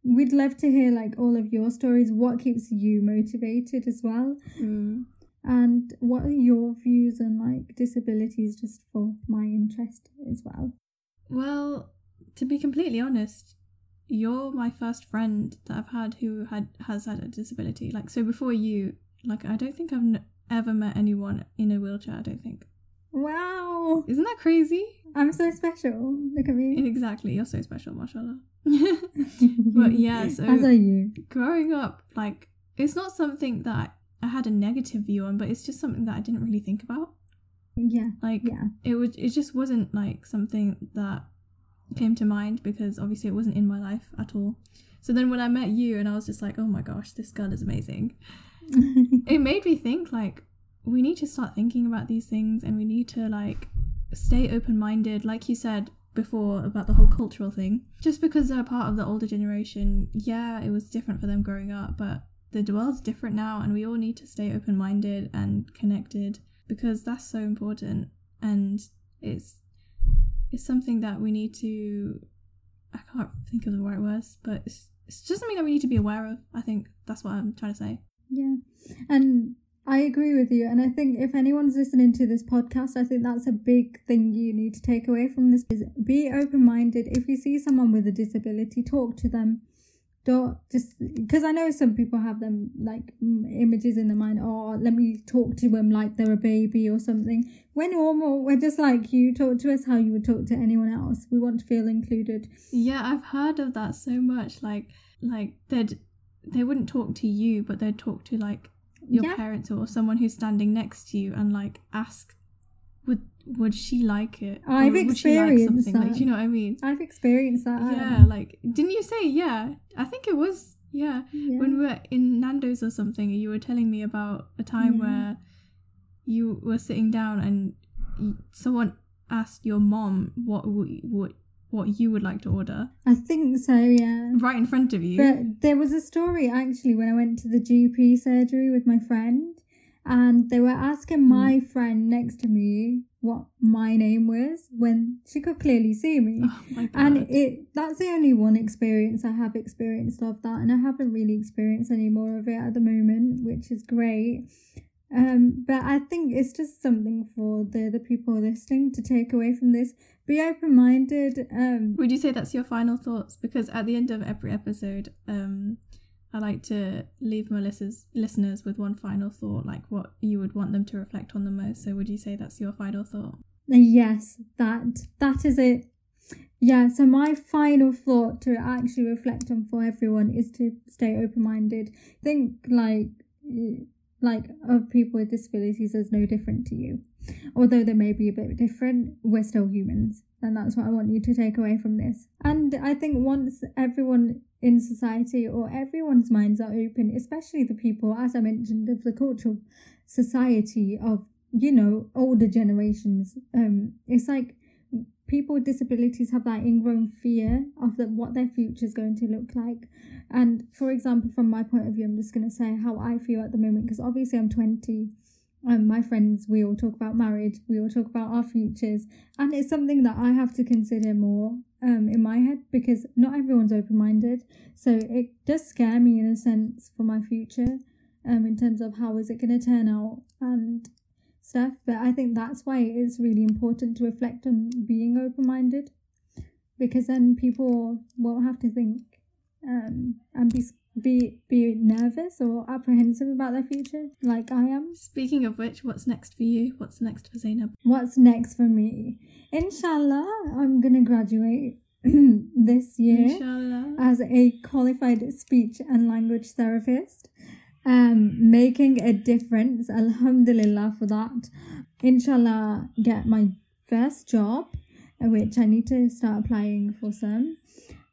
we'd 0.03 0.33
love 0.33 0.57
to 0.57 0.69
hear 0.69 0.91
like 0.91 1.15
all 1.17 1.35
of 1.37 1.51
your 1.53 1.69
stories. 1.71 2.11
What 2.11 2.39
keeps 2.39 2.71
you 2.71 3.01
motivated 3.01 3.87
as 3.87 4.01
well? 4.03 4.35
Mm. 4.59 5.05
and 5.43 5.93
what 5.99 6.23
are 6.23 6.31
your 6.31 6.73
views 6.75 7.19
on 7.19 7.37
like 7.37 7.75
disabilities 7.75 8.55
just 8.55 8.81
for 8.91 9.13
my 9.27 9.43
interest 9.43 10.09
as 10.31 10.41
well? 10.45 10.71
Well 11.29 11.89
to 12.35 12.45
be 12.45 12.57
completely 12.57 12.99
honest 12.99 13.55
you're 14.07 14.51
my 14.51 14.69
first 14.69 15.05
friend 15.05 15.55
that 15.65 15.77
i've 15.77 15.89
had 15.89 16.15
who 16.15 16.45
had 16.45 16.67
has 16.87 17.05
had 17.05 17.23
a 17.23 17.27
disability. 17.27 17.89
Like 17.91 18.09
so 18.09 18.23
before 18.23 18.51
you 18.53 18.95
like 19.25 19.45
i 19.45 19.55
don't 19.55 19.75
think 19.75 19.93
i've 19.93 19.99
n- 19.99 20.25
ever 20.49 20.73
met 20.73 20.97
anyone 20.97 21.45
in 21.57 21.71
a 21.71 21.79
wheelchair 21.79 22.15
i 22.15 22.21
don't 22.21 22.41
think 22.41 22.65
wow 23.13 24.03
isn't 24.07 24.23
that 24.23 24.37
crazy 24.39 24.85
i'm 25.15 25.31
so 25.31 25.49
special 25.51 26.17
look 26.35 26.49
at 26.49 26.55
me 26.55 26.87
exactly 26.87 27.33
you're 27.33 27.45
so 27.45 27.61
special 27.61 27.93
mashallah 27.93 28.37
but 28.65 29.91
yeah, 29.93 30.27
so 30.29 30.43
as 30.43 30.63
are 30.63 30.71
you. 30.71 31.11
Growing 31.29 31.73
up, 31.73 32.01
like 32.15 32.49
it's 32.77 32.95
not 32.95 33.11
something 33.11 33.63
that 33.63 33.95
I 34.21 34.27
had 34.27 34.47
a 34.47 34.51
negative 34.51 35.03
view 35.03 35.25
on, 35.25 35.37
but 35.37 35.49
it's 35.49 35.63
just 35.63 35.79
something 35.79 36.05
that 36.05 36.15
I 36.15 36.21
didn't 36.21 36.43
really 36.43 36.59
think 36.59 36.81
about. 36.81 37.11
Yeah. 37.75 38.11
Like 38.21 38.41
yeah. 38.45 38.65
it 38.83 38.95
was 38.95 39.15
it 39.17 39.29
just 39.29 39.53
wasn't 39.53 39.93
like 39.93 40.25
something 40.25 40.77
that 40.93 41.23
came 41.97 42.15
to 42.15 42.25
mind 42.25 42.63
because 42.63 42.97
obviously 42.97 43.29
it 43.29 43.33
wasn't 43.33 43.57
in 43.57 43.67
my 43.67 43.79
life 43.79 44.09
at 44.17 44.33
all. 44.33 44.55
So 45.01 45.11
then 45.11 45.29
when 45.29 45.41
I 45.41 45.49
met 45.49 45.69
you 45.69 45.99
and 45.99 46.07
I 46.07 46.15
was 46.15 46.25
just 46.25 46.41
like, 46.41 46.57
oh 46.57 46.65
my 46.65 46.81
gosh, 46.81 47.11
this 47.11 47.31
girl 47.31 47.51
is 47.51 47.61
amazing. 47.61 48.15
it 49.27 49.41
made 49.41 49.65
me 49.65 49.75
think 49.75 50.13
like 50.13 50.43
we 50.85 51.01
need 51.01 51.17
to 51.17 51.27
start 51.27 51.55
thinking 51.55 51.85
about 51.85 52.07
these 52.07 52.25
things 52.25 52.63
and 52.63 52.77
we 52.77 52.85
need 52.85 53.07
to 53.09 53.27
like 53.29 53.67
stay 54.13 54.49
open 54.49 54.77
minded. 54.77 55.25
Like 55.25 55.47
you 55.49 55.55
said, 55.55 55.89
before 56.13 56.63
about 56.63 56.87
the 56.87 56.93
whole 56.93 57.07
cultural 57.07 57.51
thing. 57.51 57.81
Just 58.01 58.21
because 58.21 58.49
they're 58.49 58.63
part 58.63 58.87
of 58.87 58.97
the 58.97 59.05
older 59.05 59.25
generation, 59.25 60.09
yeah, 60.13 60.61
it 60.61 60.69
was 60.69 60.89
different 60.89 61.19
for 61.19 61.27
them 61.27 61.41
growing 61.41 61.71
up, 61.71 61.97
but 61.97 62.23
the 62.51 62.71
world's 62.71 63.01
different 63.01 63.35
now 63.35 63.61
and 63.61 63.73
we 63.73 63.85
all 63.85 63.95
need 63.95 64.15
to 64.17 64.27
stay 64.27 64.53
open 64.53 64.77
minded 64.77 65.29
and 65.33 65.73
connected 65.73 66.39
because 66.67 67.03
that's 67.03 67.25
so 67.25 67.39
important 67.39 68.09
and 68.43 68.79
it's 69.21 69.55
it's 70.51 70.63
something 70.63 71.01
that 71.01 71.19
we 71.19 71.31
need 71.31 71.55
to 71.55 72.19
I 72.93 72.99
can't 73.11 73.29
think 73.49 73.65
of 73.65 73.73
the 73.73 73.79
right 73.79 73.99
words, 73.99 74.37
but 74.43 74.61
it's, 74.67 74.89
it's 75.07 75.21
just 75.21 75.39
something 75.39 75.57
that 75.57 75.63
we 75.63 75.71
need 75.71 75.81
to 75.81 75.87
be 75.87 75.95
aware 75.95 76.31
of. 76.31 76.37
I 76.53 76.61
think 76.61 76.89
that's 77.07 77.23
what 77.23 77.31
I'm 77.31 77.53
trying 77.53 77.73
to 77.73 77.77
say. 77.77 78.01
Yeah. 78.29 78.55
And 79.09 79.55
I 79.85 79.97
agree 79.99 80.33
with 80.33 80.51
you. 80.51 80.65
And 80.65 80.79
I 80.81 80.89
think 80.89 81.19
if 81.19 81.35
anyone's 81.35 81.75
listening 81.75 82.13
to 82.13 82.25
this 82.25 82.41
podcast, 82.41 82.95
I 82.95 83.03
think 83.03 83.23
that's 83.23 83.47
a 83.47 83.51
big 83.51 84.01
thing 84.05 84.31
you 84.31 84.53
need 84.53 84.73
to 84.75 84.81
take 84.81 85.07
away 85.07 85.27
from 85.27 85.51
this 85.51 85.65
is 85.69 85.83
be 86.01 86.31
open 86.33 86.63
minded. 86.65 87.07
If 87.09 87.27
you 87.27 87.35
see 87.35 87.59
someone 87.59 87.91
with 87.91 88.07
a 88.07 88.11
disability, 88.11 88.81
talk 88.81 89.17
to 89.17 89.27
them. 89.27 89.61
don't 90.25 90.57
just 90.71 90.95
because 90.99 91.43
I 91.43 91.51
know 91.51 91.69
some 91.69 91.95
people 91.95 92.19
have 92.19 92.39
them 92.39 92.71
like 92.79 93.13
images 93.21 93.97
in 93.97 94.07
their 94.07 94.15
mind. 94.17 94.39
Oh, 94.41 94.77
let 94.79 94.93
me 94.93 95.21
talk 95.27 95.57
to 95.57 95.69
them 95.69 95.91
like 95.91 96.15
they're 96.15 96.31
a 96.31 96.37
baby 96.37 96.89
or 96.89 96.97
something. 96.97 97.51
We're 97.75 97.91
normal. 97.91 98.41
We're 98.43 98.59
just 98.59 98.79
like 98.79 99.11
you. 99.11 99.33
Talk 99.33 99.59
to 99.59 99.73
us 99.73 99.85
how 99.85 99.97
you 99.97 100.13
would 100.13 100.25
talk 100.25 100.45
to 100.45 100.53
anyone 100.53 100.93
else. 100.93 101.27
We 101.29 101.39
want 101.39 101.59
to 101.59 101.65
feel 101.65 101.89
included. 101.89 102.47
Yeah, 102.71 103.01
I've 103.03 103.25
heard 103.25 103.59
of 103.59 103.73
that 103.73 103.95
so 103.95 104.21
much. 104.21 104.63
Like, 104.63 104.87
like 105.21 105.55
they'd 105.67 105.99
they 106.45 106.63
wouldn't 106.63 106.89
talk 106.89 107.15
to 107.15 107.27
you, 107.27 107.63
but 107.63 107.79
they'd 107.79 107.97
talk 107.97 108.23
to 108.25 108.37
like 108.37 108.69
your 109.09 109.23
Yeah. 109.25 109.35
parents 109.35 109.69
or 109.71 109.87
someone 109.87 110.17
who's 110.17 110.33
standing 110.33 110.73
next 110.73 111.09
to 111.09 111.17
you 111.17 111.33
and 111.33 111.51
like 111.53 111.81
ask, 111.93 112.35
would 113.05 113.21
would 113.45 113.75
she 113.75 114.03
like 114.03 114.41
it? 114.41 114.61
I've 114.67 114.93
would 114.93 115.17
she 115.17 115.37
like 115.37 115.51
experienced 115.51 115.65
something? 115.85 115.93
Like, 115.93 116.07
that. 116.09 116.13
do 116.13 116.19
you 116.19 116.25
know 116.25 116.33
what 116.33 116.41
I 116.41 116.47
mean? 116.47 116.77
I've 116.81 117.01
experienced 117.01 117.65
that. 117.65 117.81
Yeah, 117.81 118.25
like 118.27 118.59
didn't 118.71 118.91
you 118.91 119.03
say 119.03 119.27
yeah? 119.27 119.75
I 119.97 120.05
think 120.05 120.27
it 120.27 120.37
was 120.37 120.77
yeah. 120.91 121.23
Yeah. 121.33 121.59
When 121.59 121.77
we 121.79 121.85
were 121.85 121.99
in 122.11 122.39
Nando's 122.39 122.83
or 122.83 122.91
something, 122.91 123.29
you 123.31 123.49
were 123.49 123.59
telling 123.59 123.89
me 123.91 124.01
about 124.03 124.49
a 124.59 124.63
time 124.63 124.93
Yeah. 124.95 125.01
where 125.03 125.37
you 126.25 126.59
were 126.63 126.77
sitting 126.77 127.11
down 127.11 127.39
and 127.39 127.73
someone 128.51 128.93
asked 129.29 129.65
your 129.65 129.79
mom 129.79 130.31
what 130.35 130.63
what 130.67 131.31
what 131.73 131.99
you 131.99 132.11
would 132.11 132.23
like 132.23 132.41
to 132.41 132.49
order 132.49 132.89
I 133.05 133.15
think 133.15 133.57
so. 133.57 133.75
Yeah. 133.75 134.31
right 134.37 134.55
in 134.55 134.65
front 134.65 134.93
of 134.93 135.03
you. 135.03 135.17
But 135.17 135.61
there 135.61 135.75
was 135.75 135.91
a 135.91 136.01
story 136.01 136.49
actually 136.49 136.95
when 136.95 137.09
I 137.09 137.13
went 137.13 137.39
to 137.39 137.47
the 137.47 137.59
GP 137.59 138.19
surgery 138.19 138.69
with 138.69 138.85
my 138.85 138.99
friend, 138.99 139.59
and 140.05 140.49
they 140.49 140.59
were 140.59 140.69
asking 140.69 141.27
my 141.27 141.59
friend 141.59 142.09
next 142.09 142.37
to 142.41 142.47
me 142.47 143.03
what 143.21 143.45
my 143.61 143.95
name 143.95 144.27
was 144.27 144.67
when 144.77 145.19
she 145.25 145.39
could 145.39 145.57
clearly 145.59 145.93
see 145.93 146.19
me. 146.19 146.41
oh 146.43 146.63
my 146.71 146.85
god. 146.87 147.01
And 147.01 147.17
it 147.29 147.73
that's 147.73 147.99
the 147.99 148.07
only 148.07 148.33
one 148.33 148.57
experience 148.57 149.23
I 149.23 149.31
have 149.31 149.55
experienced 149.55 150.21
of 150.21 150.41
that, 150.41 150.59
and 150.59 150.71
I 150.71 150.77
haven't 150.77 151.11
really 151.11 151.35
experienced 151.35 151.91
any 151.91 152.09
more 152.09 152.37
of 152.37 152.47
it 152.47 152.59
at 152.67 152.73
the 152.73 152.81
moment, 152.81 153.43
which 153.43 153.71
is 153.71 153.83
great. 153.83 154.47
Um, 155.15 155.63
but 155.67 155.83
I 155.83 155.99
think 155.99 156.33
it's 156.33 156.53
just 156.53 156.81
something 156.81 157.29
for 157.35 157.63
the 157.63 157.89
the 157.89 157.99
people 157.99 158.33
listening 158.41 158.91
to 158.93 159.01
take 159.01 159.31
away 159.31 159.55
from 159.55 159.71
this. 159.71 159.93
Be 160.25 160.39
open 160.41 160.75
minded. 160.75 161.47
Um, 161.51 161.95
Would 161.97 162.11
you 162.11 162.17
say 162.17 162.31
that's 162.31 162.53
your 162.53 162.63
final 162.63 162.97
thoughts? 162.97 163.35
Because 163.35 163.69
at 163.69 163.85
the 163.85 163.95
end 163.95 164.09
of 164.09 164.23
every 164.23 164.51
episode, 164.51 165.13
um, 165.27 165.77
I 166.33 166.39
like 166.39 166.63
to 166.63 167.05
leave 167.19 167.51
my 167.51 167.59
listeners 167.59 168.63
with 168.65 168.79
one 168.79 168.95
final 168.95 169.29
thought, 169.29 169.65
like 169.65 169.83
what 169.89 170.13
you 170.21 170.39
would 170.39 170.55
want 170.55 170.71
them 170.71 170.85
to 170.85 170.97
reflect 170.97 171.35
on 171.35 171.43
the 171.43 171.51
most. 171.51 171.83
So 171.83 171.93
would 171.95 172.09
you 172.09 172.17
say 172.17 172.35
that's 172.35 172.59
your 172.59 172.73
final 172.73 173.03
thought? 173.03 173.37
Yes, 173.67 174.39
that 174.57 175.07
that 175.19 175.45
is 175.45 175.59
it. 175.59 175.85
Yeah, 176.59 176.87
so 176.87 177.05
my 177.05 177.35
final 177.35 177.91
thought 177.91 178.41
to 178.43 178.55
actually 178.57 179.07
reflect 179.07 179.51
on 179.51 179.67
for 179.69 179.83
everyone 179.83 180.33
is 180.33 180.49
to 180.51 180.71
stay 180.89 181.17
open 181.17 181.43
minded. 181.43 181.93
Think 182.23 182.65
like 182.69 183.09
like 184.23 184.45
of 184.67 184.89
people 184.89 185.19
with 185.19 185.31
disabilities 185.31 185.93
is 185.93 186.11
no 186.11 186.25
different 186.25 186.65
to 186.67 186.75
you. 186.75 186.99
Although 187.55 187.83
they 187.83 187.93
may 187.93 188.13
be 188.13 188.29
a 188.29 188.33
bit 188.33 188.57
different, 188.57 189.15
we're 189.23 189.43
still 189.43 189.67
humans. 189.67 190.23
And 190.41 190.57
that's 190.57 190.75
what 190.75 190.87
I 190.87 190.89
want 190.89 191.09
you 191.09 191.21
to 191.21 191.33
take 191.33 191.57
away 191.57 191.77
from 191.77 191.97
this. 191.97 192.27
And 192.43 192.75
I 192.81 192.93
think 192.93 193.17
once 193.17 193.63
everyone 193.77 194.41
in 194.61 194.79
society 194.79 195.47
or 195.47 195.69
everyone's 195.69 196.31
minds 196.31 196.59
are 196.59 196.73
open, 196.73 197.13
especially 197.15 197.63
the 197.63 197.73
people, 197.73 198.15
as 198.17 198.35
I 198.35 198.39
mentioned, 198.39 198.89
of 198.89 199.03
the 199.03 199.13
cultural 199.13 199.57
society 200.05 200.97
of 201.01 201.27
you 201.53 201.71
know 201.71 202.09
older 202.15 202.47
generations 202.47 203.37
um 203.53 203.93
it's 204.07 204.27
like 204.27 204.55
people 205.33 205.55
with 205.55 205.65
disabilities 205.65 206.31
have 206.31 206.43
that 206.43 206.59
ingrown 206.59 207.07
fear 207.07 207.65
of 207.81 207.97
the, 207.97 208.05
what 208.05 208.33
their 208.35 208.47
future 208.47 208.85
is 208.85 208.93
going 208.93 209.15
to 209.15 209.25
look 209.25 209.55
like. 209.55 209.87
And 210.29 210.67
for 210.71 210.91
example 210.91 211.31
from 211.33 211.49
my 211.49 211.63
point 211.63 211.87
of 211.87 211.95
view 211.95 212.05
i'm 212.05 212.17
just 212.17 212.33
going 212.33 212.49
to 212.49 212.55
say 212.61 212.77
how 212.85 212.97
i 212.99 213.17
feel 213.17 213.41
at 213.41 213.51
the 213.51 213.57
moment 213.57 213.85
because 213.85 213.99
obviously 213.99 214.39
i'm 214.39 214.49
20 214.49 215.09
um, 215.69 215.87
my 215.87 216.01
friends 216.01 216.45
we 216.49 216.63
all 216.63 216.75
talk 216.75 216.95
about 216.95 217.15
marriage 217.15 217.59
we 217.69 217.79
all 217.79 217.89
talk 217.89 218.07
about 218.07 218.31
our 218.35 218.43
futures 218.43 219.05
and 219.37 219.53
it's 219.53 219.69
something 219.69 220.01
that 220.03 220.17
i 220.17 220.31
have 220.31 220.53
to 220.55 220.63
consider 220.63 221.13
more 221.13 221.57
um, 221.83 222.07
in 222.09 222.23
my 222.23 222.37
head 222.37 222.59
because 222.71 223.05
not 223.15 223.35
everyone's 223.35 223.73
open-minded. 223.73 224.43
So 224.75 224.99
it 225.01 225.31
does 225.45 225.67
scare 225.67 225.99
me 225.99 226.19
in 226.19 226.25
a 226.25 226.35
sense 226.35 226.91
for 226.95 227.03
my 227.03 227.21
future 227.21 227.79
um, 228.27 228.45
in 228.45 228.57
terms 228.57 228.81
of 228.81 228.97
how 228.97 229.17
is 229.17 229.29
it 229.29 229.39
going 229.39 229.59
to 229.59 229.63
turn 229.63 229.89
out 229.89 230.19
and 230.39 230.87
stuff. 231.43 231.73
But 231.85 231.97
I 231.97 232.11
think 232.11 232.35
that's 232.35 232.65
why 232.65 232.79
it's 232.79 233.19
really 233.19 233.43
important 233.43 233.97
to 233.97 234.05
reflect 234.05 234.47
on 234.47 234.69
being 234.85 235.17
open 235.17 235.45
minded 235.45 235.91
because 236.79 237.07
then 237.07 237.35
people 237.35 237.99
won't 238.17 238.45
have 238.45 238.59
to 238.59 238.69
think 238.71 239.01
um, 239.67 240.15
and 240.33 240.51
be 240.51 240.63
be 241.01 241.39
be 241.47 241.75
nervous 241.75 242.39
or 242.39 242.69
apprehensive 242.69 243.27
about 243.27 243.53
their 243.53 243.63
future 243.63 244.09
like 244.21 244.51
I 244.51 244.63
am. 244.63 244.93
Speaking 244.93 245.45
of 245.45 245.57
which, 245.57 245.83
what's 245.83 246.05
next 246.05 246.35
for 246.35 246.43
you? 246.43 246.73
What's 246.77 247.01
next 247.01 247.31
for 247.31 247.37
Zaynab? 247.39 247.73
What's 247.83 248.17
next 248.17 248.55
for 248.55 248.63
me? 248.63 249.17
Inshallah, 249.51 250.27
I'm 250.55 250.81
gonna 250.81 251.01
graduate 251.01 251.79
this 252.03 252.99
year 252.99 253.33
Inshallah. 253.33 253.95
as 253.99 254.21
a 254.21 254.51
qualified 254.63 255.33
speech 255.33 255.79
and 255.79 256.07
language 256.07 256.51
therapist, 256.51 257.29
um, 257.85 258.51
making 258.51 259.01
a 259.01 259.13
difference. 259.13 259.89
Alhamdulillah 259.89 260.95
for 260.97 261.05
that. 261.07 261.49
Inshallah, 262.01 262.89
get 263.01 263.25
my 263.25 263.49
first 263.87 264.27
job, 264.29 264.67
which 265.19 265.57
I 265.57 265.65
need 265.65 265.87
to 265.87 266.09
start 266.09 266.45
applying 266.45 266.93
for 266.99 267.11
some. 267.11 267.57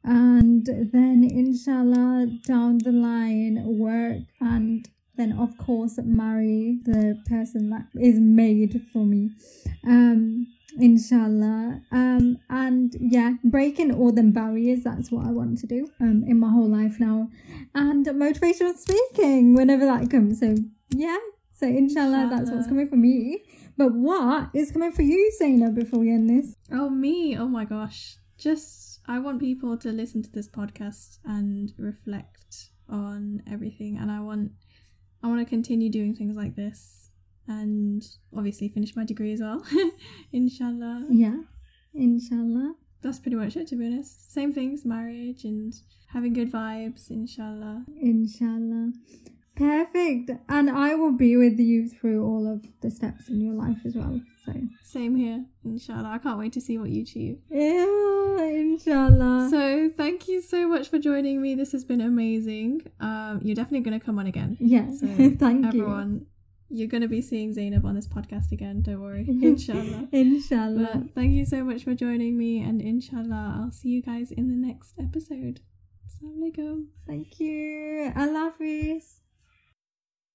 And 0.03 0.65
then, 0.65 1.23
inshallah, 1.23 2.27
down 2.45 2.79
the 2.79 2.91
line, 2.91 3.63
work 3.65 4.23
and 4.39 4.89
then, 5.21 5.39
of 5.39 5.57
course, 5.57 5.99
marry 6.03 6.79
the 6.83 7.21
person 7.27 7.69
that 7.69 7.85
is 7.95 8.19
made 8.19 8.81
for 8.91 9.05
me. 9.05 9.31
Um, 9.87 10.47
inshallah 10.79 11.81
um 11.91 12.37
and 12.49 12.95
yeah 12.97 13.33
breaking 13.43 13.91
all 13.93 14.13
them 14.13 14.31
barriers 14.31 14.83
that's 14.85 15.11
what 15.11 15.27
i 15.27 15.29
want 15.29 15.57
to 15.57 15.67
do 15.67 15.85
um 15.99 16.23
in 16.25 16.39
my 16.39 16.49
whole 16.49 16.69
life 16.69 16.97
now 16.97 17.27
and 17.75 18.05
motivational 18.05 18.73
speaking 18.73 19.53
whenever 19.53 19.85
that 19.85 20.09
comes 20.09 20.39
so 20.39 20.55
yeah 20.95 21.17
so 21.51 21.67
inshallah, 21.67 22.29
that's 22.31 22.49
what's 22.49 22.67
coming 22.67 22.87
for 22.87 22.95
me 22.95 23.43
but 23.77 23.93
what 23.93 24.49
is 24.53 24.71
coming 24.71 24.91
for 24.91 25.01
you 25.01 25.31
Zainab 25.37 25.75
before 25.75 25.99
we 25.99 26.09
end 26.09 26.29
this 26.29 26.55
Oh, 26.71 26.89
me. 26.89 27.37
Oh 27.37 27.47
my 27.47 27.65
gosh. 27.65 28.15
Just, 28.37 29.01
I 29.07 29.19
want 29.19 29.39
people 29.39 29.77
to 29.77 29.89
listen 29.89 30.23
to 30.23 30.31
this 30.31 30.47
podcast 30.47 31.19
and 31.25 31.73
reflect 31.77 32.69
on 32.89 33.43
everything. 33.51 33.97
And 33.97 34.09
I 34.11 34.19
want, 34.21 34.51
I 35.23 35.27
want 35.27 35.39
to 35.39 35.45
continue 35.45 35.89
doing 35.89 36.15
things 36.15 36.35
like 36.35 36.55
this 36.55 37.09
and 37.47 38.03
obviously 38.35 38.69
finish 38.69 38.95
my 38.95 39.03
degree 39.05 39.33
as 39.33 39.41
well. 39.41 39.63
Inshallah. 40.31 41.05
yeah 41.09 41.37
inshallah 41.93 42.75
That's 43.01 43.19
pretty 43.19 43.35
much 43.37 43.57
it, 43.57 43.67
to 43.67 43.75
be 43.75 43.85
honest. 43.87 44.31
Same 44.33 44.53
things, 44.53 44.85
marriage 44.85 45.43
and 45.43 45.73
having 46.13 46.33
good 46.33 46.51
vibes. 46.51 47.09
Inshallah. 47.09 47.85
inshallah 48.01 48.91
perfect 49.53 50.31
and 50.47 50.69
i 50.69 50.95
will 50.95 51.11
be 51.11 51.35
with 51.35 51.59
you 51.59 51.87
through 51.89 52.25
all 52.25 52.51
of 52.51 52.65
the 52.81 52.89
steps 52.89 53.27
in 53.27 53.41
your 53.41 53.53
life 53.53 53.77
as 53.85 53.95
well 53.95 54.19
so 54.45 54.53
Same 54.83 55.15
here. 55.15 55.45
Inshallah. 55.63 56.09
I 56.09 56.17
can't 56.17 56.37
wait 56.39 56.53
to 56.53 56.61
see 56.61 56.77
what 56.77 56.89
you 56.89 57.01
achieve. 57.03 57.37
yeah 57.49 57.85
inshallah 58.41 59.47
So 59.49 59.89
thank 59.95 60.27
you 60.27 60.41
so 60.41 60.67
much 60.67 60.89
for 60.89 60.97
joining 60.99 61.41
me. 61.41 61.55
This 61.55 61.71
has 61.73 61.83
been 61.85 62.01
amazing. 62.01 62.81
Um, 62.99 63.39
you're 63.43 63.55
definitely 63.55 63.81
going 63.81 63.99
to 63.99 64.05
come 64.05 64.17
on 64.19 64.27
again. 64.27 64.57
yes 64.59 64.99
So 65.01 65.07
thank 65.43 65.61
you 65.63 65.67
everyone, 65.67 66.25
you. 66.69 66.85
are 66.85 66.87
going 66.89 67.01
to 67.01 67.07
be 67.07 67.21
seeing 67.21 67.53
Zaynab 67.53 67.83
on 67.85 67.95
this 67.95 68.07
podcast 68.07 68.51
again. 68.51 68.81
Don't 68.81 69.01
worry. 69.01 69.25
Inshallah. 69.51 70.07
inshallah 70.11 70.89
but 70.93 71.15
thank 71.15 71.31
you 71.33 71.45
so 71.45 71.63
much 71.63 71.83
for 71.83 71.93
joining 71.93 72.37
me, 72.37 72.61
and 72.61 72.81
inshallah, 72.81 73.43
I'll 73.57 73.71
see 73.71 73.89
you 73.89 74.01
guys 74.01 74.31
in 74.31 74.47
the 74.47 74.55
next 74.67 74.93
episode. 74.99 75.59
Assalamu 76.07 76.51
alaikum. 76.51 76.85
Thank 77.07 77.39
you. 77.39 78.11
Allah 78.15 78.51
Hafiz. 78.57 79.20